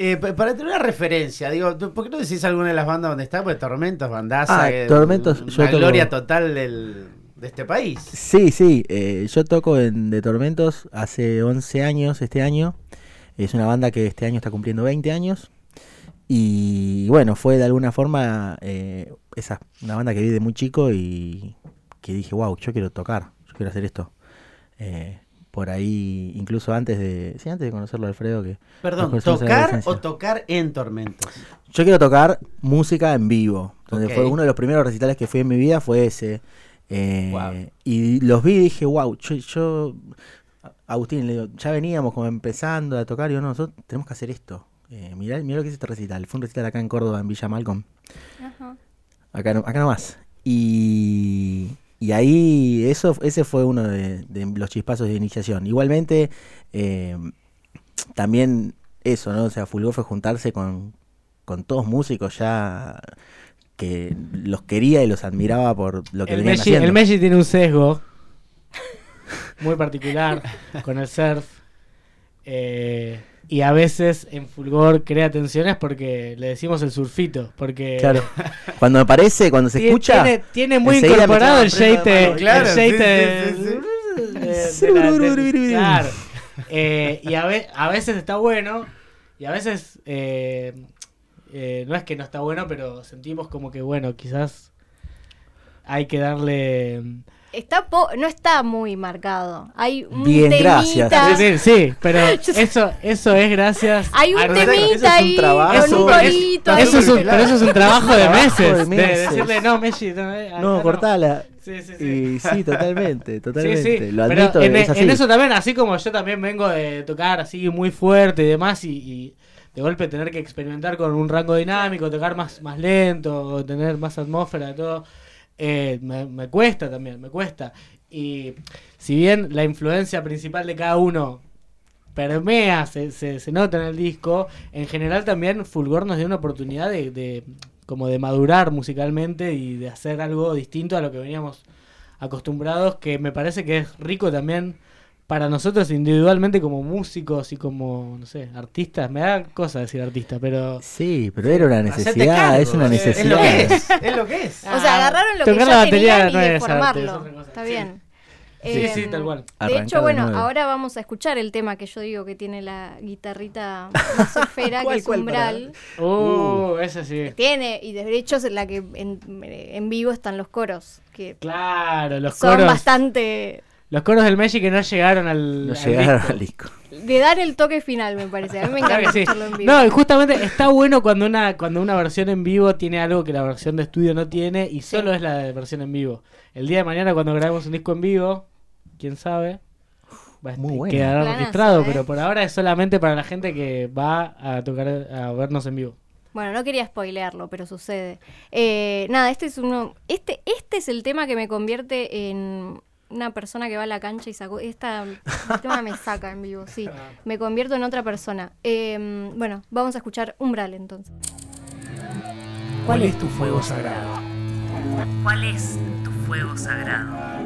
[0.01, 2.87] Eh, pa- para tener una referencia, digo, ¿tú- ¿por qué no decís alguna de las
[2.87, 3.43] bandas donde está?
[3.43, 7.99] Pues Tormentos, Bandaza, Ah, que- Tormentos, una yo toco- gloria total del, de este país.
[8.12, 12.77] Sí, sí, eh, yo toco en De Tormentos hace 11 años este año.
[13.39, 15.51] Es una banda que este año está cumpliendo 20 años.
[16.26, 20.93] Y bueno, fue de alguna forma eh, esa, una banda que vi de muy chico
[20.93, 21.57] y
[22.03, 24.12] que dije, wow, yo quiero tocar, yo quiero hacer esto.
[24.78, 25.20] Eh,
[25.51, 29.97] por ahí, incluso antes de, sí, antes de conocerlo a Alfredo, que Perdón, ¿tocar o
[29.97, 31.32] tocar en Tormentos?
[31.72, 33.74] yo quiero tocar música en vivo.
[33.89, 36.43] Donde fue uno de los primeros recitales que fui en mi vida fue ese.
[36.91, 37.70] Eh.
[37.84, 39.95] Y los vi y dije, wow, yo,
[40.89, 44.14] Agustín, le digo, ya veníamos como empezando a tocar y yo, no, nosotros tenemos que
[44.14, 44.66] hacer esto.
[44.91, 46.26] Eh, mirá, mirá lo que es este recital.
[46.26, 47.84] Fue un recital acá en Córdoba, en Villa Malcolm.
[48.43, 48.76] Ajá.
[49.32, 50.18] Acá, no- acá nomás.
[50.45, 55.66] Y, y ahí eso, ese fue uno de, de los chispazos de iniciación.
[55.66, 56.30] Igualmente,
[56.72, 57.16] eh,
[58.14, 58.74] también
[59.05, 59.45] eso, ¿no?
[59.45, 60.95] O sea, Fulgor fue juntarse con,
[61.45, 63.01] con todos músicos ya
[63.76, 66.86] que los quería y los admiraba por lo que El venían Messi, haciendo.
[66.86, 68.01] el Messi tiene un sesgo
[69.61, 70.43] muy particular
[70.83, 71.45] con el surf.
[72.45, 73.20] eh,
[73.51, 77.51] y a veces en Fulgor crea tensiones porque le decimos el surfito.
[77.57, 78.22] Porque Claro.
[78.79, 82.91] Cuando me parece, cuando se escucha, tiene, tiene muy incorporado el el Claro, sí, shade
[82.91, 84.72] sí, de- sí, de- de la- de-
[85.70, 86.09] Claro.
[86.68, 88.85] Eh, y a, ve- a veces está bueno
[89.39, 90.74] y a veces eh,
[91.53, 94.72] eh, no es que no está bueno, pero sentimos como que, bueno, quizás
[95.85, 97.03] hay que darle...
[97.53, 99.70] Está po- no está muy marcado.
[99.74, 100.82] Hay un Bien, temita.
[101.09, 101.61] gracias.
[101.62, 102.18] Sí, pero
[102.57, 104.11] eso, eso es gracias...
[104.12, 105.70] Hay un eso- es temita un ahí trabajo.
[105.72, 106.72] con un Eso- corito.
[106.72, 106.82] ahí.
[106.82, 108.88] Eso es un, pero eso es un trabajo de meses.
[108.88, 111.44] de decirle, no, Messi, no, eh, acá no, cortala.
[111.62, 112.05] Sí, sí, sí.
[112.05, 113.82] Y sí, totalmente, totalmente.
[113.99, 115.01] sí, Lo pero admito, en, es así.
[115.01, 118.84] en eso también, así como yo también vengo de tocar así muy fuerte y demás,
[118.84, 119.34] y, y
[119.74, 124.16] de golpe tener que experimentar con un rango dinámico, tocar más, más lento, tener más
[124.18, 125.05] atmósfera, todo,
[125.59, 127.72] eh, me, me cuesta también, me cuesta.
[128.11, 128.54] Y
[128.96, 131.40] si bien la influencia principal de cada uno
[132.14, 136.36] permea, se, se, se nota en el disco, en general también Fulgor nos dio una
[136.36, 137.44] oportunidad de, de
[137.86, 141.62] como de madurar musicalmente y de hacer algo distinto a lo que veníamos
[142.18, 144.76] acostumbrados, que me parece que es rico también
[145.29, 149.11] para nosotros individualmente como músicos y como, no sé, artistas.
[149.11, 150.81] Me da cosa decir artista, pero...
[150.83, 153.31] Sí, pero era una necesidad, cargo, es una Es necesidad.
[153.31, 154.64] lo que es, es lo que es.
[154.64, 156.62] O sea, agarraron lo que Tocar ya la batería tenían no y es arte, es
[157.05, 157.43] deformarlo.
[157.43, 157.70] Está Sí.
[157.70, 158.03] bien.
[158.61, 159.45] Sí, Em, sí, tal cual.
[159.61, 162.97] De hecho, bueno, ahora vamos a escuchar el tema que yo digo que tiene la
[163.01, 165.72] guitarrita más que ¿Cuál, es cuál, Umbral.
[165.99, 167.33] Uh, ese sí.
[167.37, 172.18] Tiene, y de hecho es la que en, en vivo están los coros, que Claro,
[172.18, 172.66] los son coros.
[172.66, 173.62] bastante...
[173.91, 175.68] Los coros del Messi que no llegaron al.
[175.68, 176.32] No al llegaron disco.
[176.32, 176.68] al disco.
[176.91, 178.61] De dar el toque final, me parece.
[178.61, 179.24] A mí me encanta sí.
[179.28, 179.72] en vivo.
[179.72, 183.32] No, y justamente está bueno cuando una, cuando una versión en vivo tiene algo que
[183.32, 186.22] la versión de estudio no tiene y solo es la de versión en vivo.
[186.55, 188.47] El día de mañana cuando grabemos un disco en vivo,
[188.99, 189.61] quién sabe,
[190.47, 190.91] va a Muy buena.
[190.91, 191.84] quedar Planazo, registrado, ¿eh?
[191.86, 195.76] pero por ahora es solamente para la gente que va a tocar, a vernos en
[195.76, 195.97] vivo.
[196.34, 198.18] Bueno, no quería spoilearlo, pero sucede.
[198.53, 199.95] Eh, nada, este es uno.
[200.09, 202.80] Este, este es el tema que me convierte en
[203.11, 204.61] una persona que va a la cancha y sacó.
[204.61, 206.88] Esta, este tema me saca en vivo, sí.
[207.24, 208.52] Me convierto en otra persona.
[208.62, 211.14] Eh, bueno, vamos a escuchar Umbral entonces.
[212.86, 214.20] ¿Cuál es tu fuego sagrado?
[215.22, 217.38] ¿Cuál es tu fuego sagrado?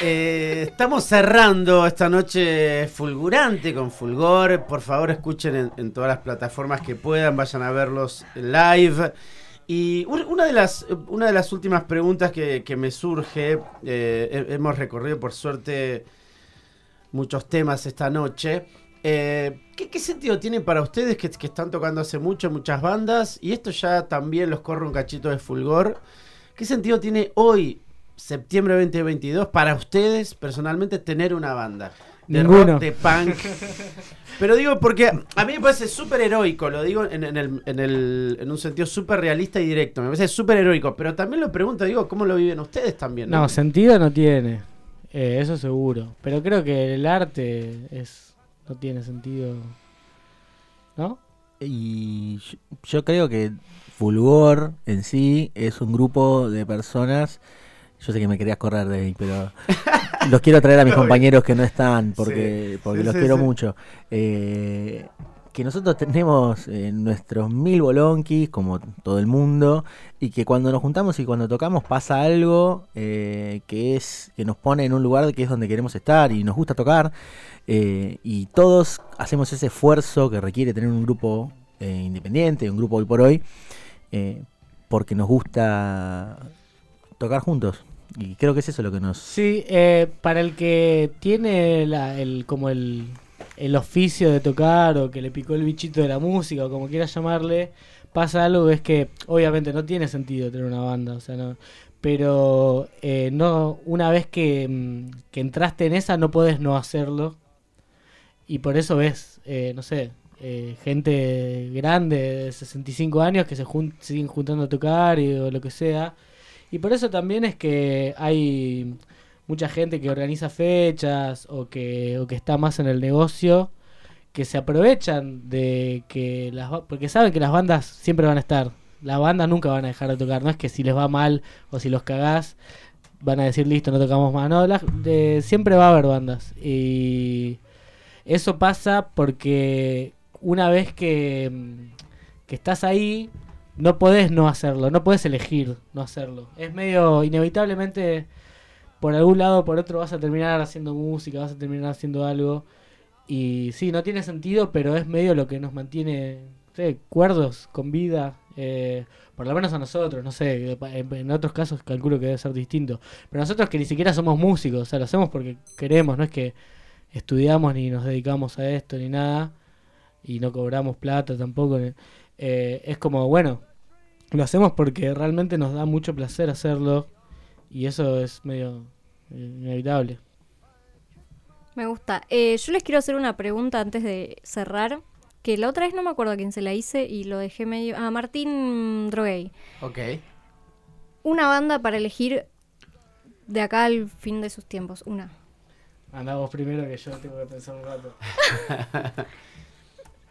[0.00, 4.64] Eh, estamos cerrando esta noche fulgurante con Fulgor.
[4.66, 9.12] Por favor, escuchen en, todas las plataformas que puedan, vayan a verlos live.
[9.66, 14.54] Y un- una de las, una de las últimas preguntas que, me surge, eh, he-
[14.54, 16.04] hemos recorrido por suerte
[17.12, 18.66] muchos temas esta noche.
[19.02, 23.38] Eh, ¿qué, qué sentido tiene para ustedes que, que están tocando hace mucho muchas bandas?
[23.42, 26.00] Y esto ya también los corre un cachito de Fulgor.
[26.54, 27.80] ¿Qué sentido tiene hoy,
[28.18, 31.92] septiembre 2022, para ustedes personalmente tener una banda?
[32.26, 32.72] De Ninguno.
[32.74, 33.34] rock, de punk.
[34.38, 37.78] Pero digo porque a mí me parece súper heroico, lo digo en, en el- en
[37.80, 40.02] el- en un sentido súper realista y directo.
[40.02, 43.30] Me parece súper heroico, pero también lo pregunto, digo, ¿cómo lo viven ustedes también?
[43.30, 44.60] No, sentido no tiene.
[45.10, 46.14] Eh, eso seguro.
[46.20, 48.34] Pero creo que el arte es
[48.68, 49.54] no tiene sentido.
[50.96, 51.18] ¿No?
[51.60, 53.52] Y yo, yo creo que
[53.96, 57.40] Fulgor en sí es un grupo de personas.
[58.00, 59.52] Yo sé que me querías correr de ahí, pero
[60.30, 63.20] los quiero traer a mis compañeros que no están porque, Sí, porque sí, los sí,
[63.20, 63.74] quiero mucho.
[64.10, 65.06] Eh,
[65.52, 69.84] que nosotros tenemos eh, nuestros mil bolonquis, como todo el mundo,
[70.20, 74.56] y que cuando nos juntamos y cuando tocamos pasa algo eh, que es que nos
[74.56, 77.12] pone en un lugar que es donde queremos estar y nos gusta tocar.
[77.66, 83.20] y todos hacemos ese esfuerzo que requiere tener un grupo independiente, un grupo hoy por
[83.20, 83.42] hoy,
[84.88, 86.38] porque nos gusta
[87.18, 87.84] tocar juntos.
[88.18, 89.18] Y creo que es eso lo que nos...
[89.18, 93.04] Sí, eh, para el que tiene la- el, como el,
[93.56, 96.88] el oficio de tocar o que le picó el bichito de la música o como
[96.88, 97.70] quieras llamarle,
[98.12, 101.56] pasa algo es que obviamente no tiene sentido tener una banda, o sea, no,
[102.00, 107.36] pero eh, no una vez que, mm, entraste en esa no podés no hacerlo
[108.46, 110.10] y por eso ves, eh, no sé,
[110.40, 112.16] eh, gente grande
[112.46, 116.14] de 65 años que se jun- siguen juntando a tocar y, o lo que sea.
[116.70, 118.94] Y por eso también es que hay
[119.46, 123.70] mucha gente que organiza fechas o que, o que está más en el negocio
[124.32, 128.70] que se aprovechan de que las porque saben que las bandas siempre van a estar.
[129.02, 130.42] Las bandas nunca van a dejar de tocar.
[130.42, 132.56] No es que si les va mal o si los cagás
[133.20, 134.48] van a decir listo, no tocamos más.
[134.48, 134.64] No,
[135.42, 136.54] siempre va a haber bandas.
[136.56, 137.58] Y
[138.24, 141.50] eso pasa porque una vez que,
[142.46, 143.30] que estás ahí,
[143.78, 146.48] no podés no hacerlo, no podés elegir no hacerlo.
[146.56, 148.26] Es medio inevitablemente
[149.00, 152.24] por algún lado o por otro vas a terminar haciendo música, vas a terminar haciendo
[152.26, 152.64] algo.
[153.26, 156.40] Y sí, no tiene sentido, pero es medio lo que nos mantiene
[156.78, 158.36] sé, cuerdos, con vida.
[158.56, 159.06] eh,
[159.36, 163.00] por lo menos a nosotros, no sé, en, otros casos calculo que debe ser distinto.
[163.30, 166.30] Pero nosotros que ni siquiera somos músicos, o sea, lo hacemos porque queremos, no es
[166.30, 166.54] que
[167.12, 169.52] estudiamos ni nos dedicamos a esto ni nada.
[170.22, 171.78] Y no cobramos plata tampoco.
[172.38, 173.62] eh, es como, bueno,
[174.30, 177.06] lo hacemos porque realmente nos da mucho placer hacerlo.
[177.70, 178.84] Y eso es medio
[179.30, 180.18] eh, inevitable.
[181.74, 182.22] Me gusta.
[182.28, 185.00] Eh, yo les quiero hacer una pregunta antes de cerrar.
[185.42, 187.64] Que la otra vez no me acuerdo a quién se la hice y lo dejé
[187.64, 187.96] medio.
[187.96, 189.52] A Martín Droguey.
[189.80, 189.98] Ok.
[191.22, 192.46] Una banda para elegir
[193.46, 195.02] de acá al fin de sus tiempos.
[195.06, 195.30] Una.
[196.12, 198.14] Anda vos primero que yo tengo que pensar un rato.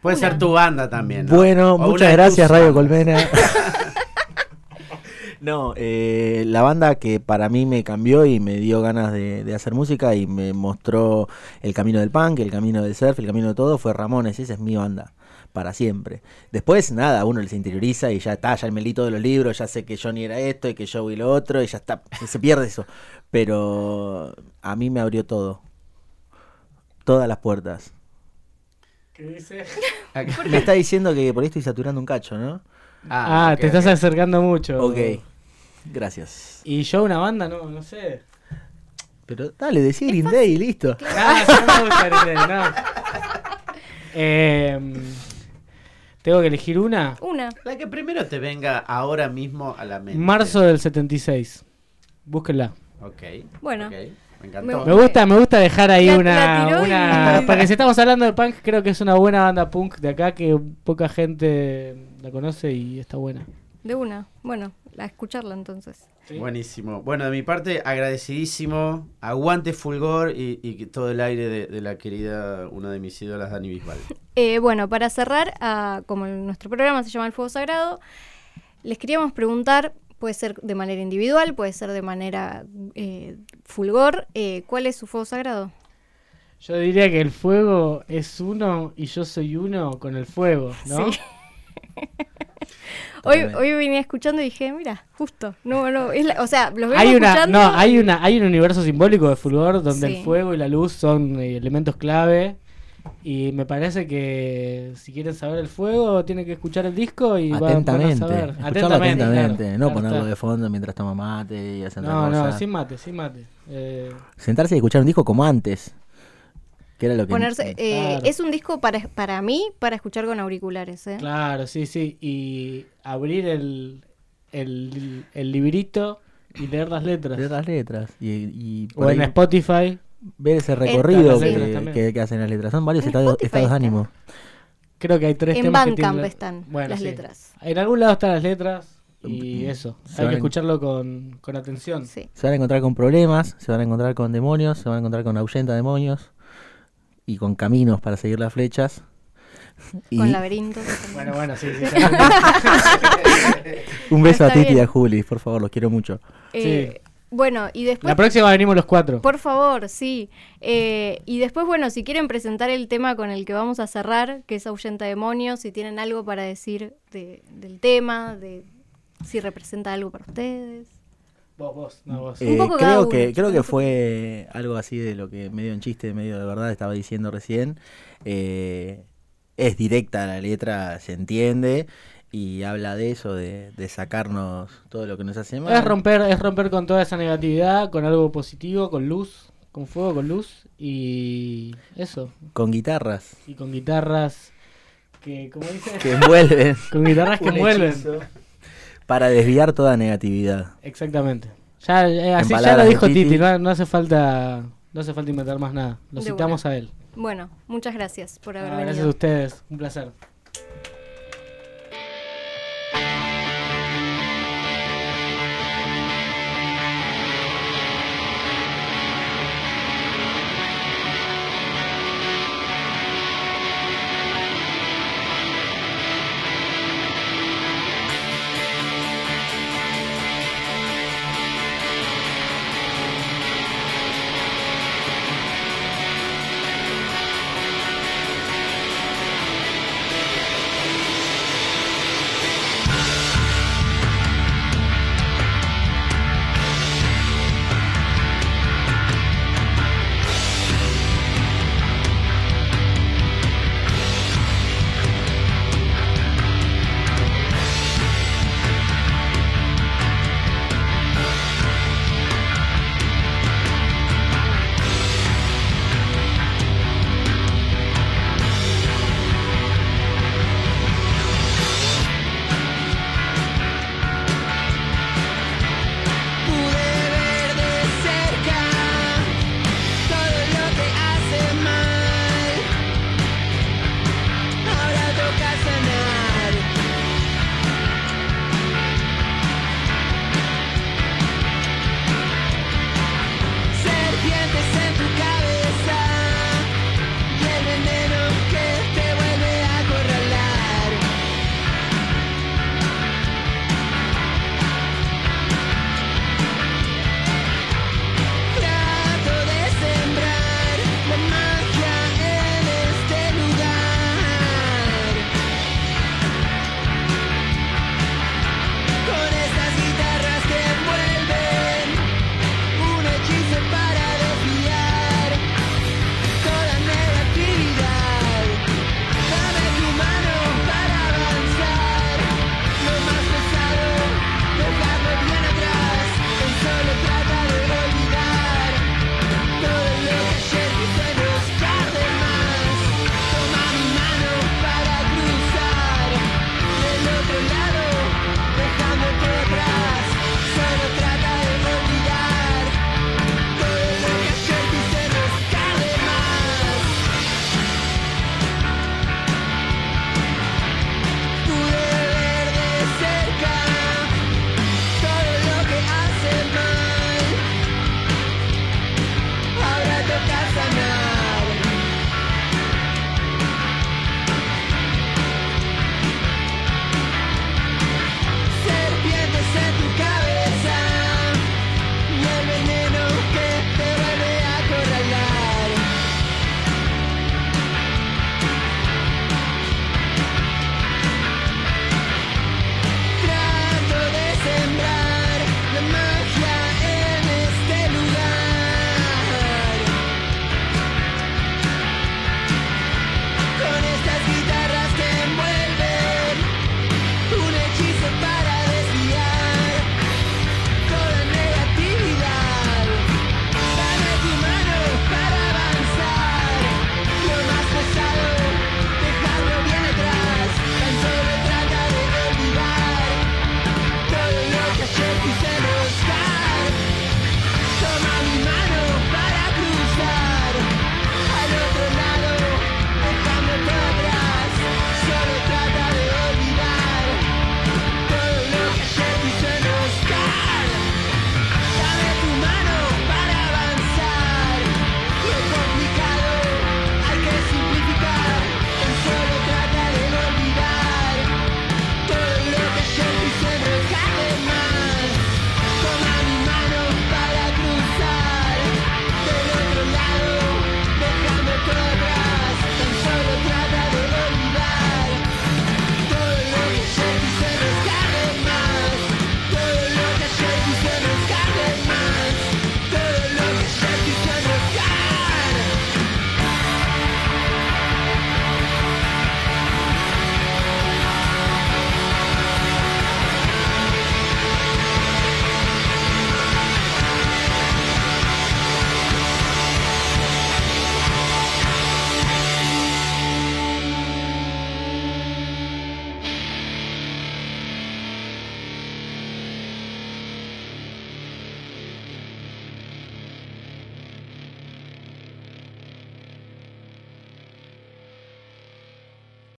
[0.01, 0.29] Puede Una.
[0.29, 1.25] ser tu banda también.
[1.25, 1.35] ¿no?
[1.35, 2.73] Bueno, O muchas gracias Radio.
[2.73, 3.17] Colmena.
[5.47, 9.55] no, eh, la banda que para mí me cambió y me dio ganas de, de
[9.55, 11.29] hacer música y me mostró
[11.61, 14.53] el camino del punk, el camino del surf, el camino de todo fue Ramones, esa
[14.53, 15.13] es mi banda
[15.53, 16.21] para siempre.
[16.51, 19.67] Después, nada, uno se interioriza y ya está, ya me leí todos los libros, ya
[19.67, 22.67] sé que Johnny era esto y que Joey lo otro y ya está, se pierde
[22.67, 22.85] eso.
[23.31, 25.61] Pero a mí me abrió todo.
[27.05, 27.93] Todas las puertas.
[29.13, 29.65] ¿Qué dice?
[30.49, 32.61] Me está diciendo que por ahí estoy saturando un cacho, ¿no?
[33.09, 34.83] Ah, ok, te estás acercando mucho.
[34.83, 34.97] Ok,
[35.91, 36.61] gracias.
[36.63, 38.21] Y yo una banda, no, no sé.
[39.25, 40.95] Pero dale, decí Green Day y listo.
[41.15, 42.63] Ah, sí, no me gusta Green Day, no.
[44.13, 44.93] Em,
[46.21, 47.15] Tengo que elegir una.
[47.21, 47.49] Una.
[47.63, 50.19] La que primero te venga ahora mismo a la mente.
[50.19, 51.63] Marzo del 76.
[52.25, 52.73] Búsquenla.
[53.01, 53.23] Ok.
[53.61, 53.87] Bueno.
[53.87, 53.93] ok.
[54.41, 54.85] Me encantó.
[54.85, 58.25] Me gusta, me gusta dejar ahí La- la una, y- una porque si estamos hablando
[58.25, 62.29] de punk, creo que es una buena banda punk de acá que poca gente la
[62.29, 63.45] conoce y está buena.
[63.87, 64.27] De una.
[64.43, 66.09] Bueno, a escucharla entonces.
[66.37, 67.03] Buenísimo.
[67.03, 69.07] Bueno, de mi parte, agradecidísimo.
[69.21, 73.49] Aguante Fulgor y, y todo el aire de, de la querida, una de mis ídolas,
[73.49, 73.97] Dani Bisbal.
[74.39, 77.99] Eh, bueno, para cerrar, ah, como nuestro programa se llama El Fuego Sagrado,
[78.83, 82.63] les queríamos preguntar, puede ser de manera individual, puede ser de manera
[82.93, 85.71] eh, fulgor, eh, ¿cuál es su fuego sagrado?
[86.59, 91.11] Yo diría que el fuego es uno y yo soy uno con el fuego, ¿no?
[91.11, 91.19] Sí.
[93.27, 96.89] Hoy, hoy venía escuchando y dije, mira, justo, no, no, es la- o sea, los
[96.89, 97.59] vengo Hay una, escuchando.
[97.59, 100.15] no, hay una, hay un universo simbólico de Fulgor donde Sí.
[100.17, 102.55] el fuego y la luz son eh, elementos clave.
[103.23, 107.51] Y me parece que si quieren saber el fuego, tienen que escuchar el disco y
[107.51, 108.17] van- van a Atentamente.
[108.17, 108.49] saber.
[108.49, 109.55] Escucharlo atentamente.
[109.63, 110.29] claro, no claro ponerlo está.
[110.29, 113.45] de fondo mientras toma mate y hace otra No, no, sin mate, sin mate.
[113.69, 115.93] Eh, Sentarse y escuchar un disco como antes.
[116.97, 117.31] Que era lo que.
[117.31, 118.25] Ponerse, eh, Claro.
[118.25, 121.17] Es un disco para, para mí, para escuchar con auriculares, ¿eh?
[121.19, 122.17] claro, sí, sí.
[122.21, 124.03] Y abrir el,
[124.51, 126.19] el, el librito
[126.55, 127.37] y leer las letras.
[127.37, 128.11] leer las letras.
[128.19, 129.99] Y, y O en Spotify.
[130.37, 132.71] ver ese recorrido que, que- que hacen las letras.
[132.71, 134.07] Son varios En estados, estados de ánimo.
[134.97, 137.05] Creo que hay tres En temas que Bandcamp tienen están Bueno, las sí.
[137.05, 137.53] letras.
[137.61, 138.87] En algún lado están las letras
[139.23, 139.97] y Mm, eso.
[140.05, 142.05] se Hay van que en- escucharlo con, con atención.
[142.07, 142.29] Sí.
[142.33, 144.99] Se van a encontrar con problemas, se van a encontrar con demonios, se van a
[144.99, 146.31] encontrar con ahuyenta demonios
[147.27, 149.03] y con caminos para seguir las flechas.
[150.09, 150.83] Y Con laberintos.
[151.13, 151.85] Bueno, bueno, sí, sí.
[154.09, 156.19] un beso a Titi y a Juli, por favor, los quiero mucho.
[156.53, 156.99] Eh,
[157.29, 158.09] Bueno, y después...
[158.09, 159.21] La próxima venimos los cuatro.
[159.21, 160.31] Por favor, sí.
[160.61, 164.41] Eh, y después, bueno, si quieren presentar el tema con el que vamos a cerrar,
[164.47, 168.63] que es Ahuyenta Demonios, si tienen algo para decir de- del tema, de
[169.25, 170.87] si representa algo para ustedes.
[171.57, 172.41] Vos, vos, no vos.
[172.41, 175.73] Un Eh, poco creo uno, que creo que fue algo así de lo que medio
[175.73, 177.79] en chiste, medio de verdad estaba diciendo recién.
[178.25, 179.03] Eh,
[179.57, 181.87] es directa la letra, se entiende
[182.31, 185.73] y habla de eso, de, de sacarnos todo lo que nos hace mal.
[185.73, 190.15] Es romper, es romper con toda esa negatividad, con algo positivo, con luz, con fuego,
[190.15, 192.31] con luz y eso.
[192.53, 194.51] Con guitarras Y con guitarras
[195.23, 197.93] que, como dice, que envuelven con guitarras que envuelven.
[199.07, 200.73] Para desviar toda negatividad.
[200.83, 201.49] Exactamente.
[201.87, 203.23] Ya, eh, así ya lo dijo Titi.
[203.23, 205.97] Titi, no, no hace falta, no hace falta inventar más nada.
[206.11, 206.91] Lo De citamos a él.
[207.15, 208.85] Bueno, muchas gracias por haber Ah, venido.
[208.87, 210.11] gracias a ustedes, un placer.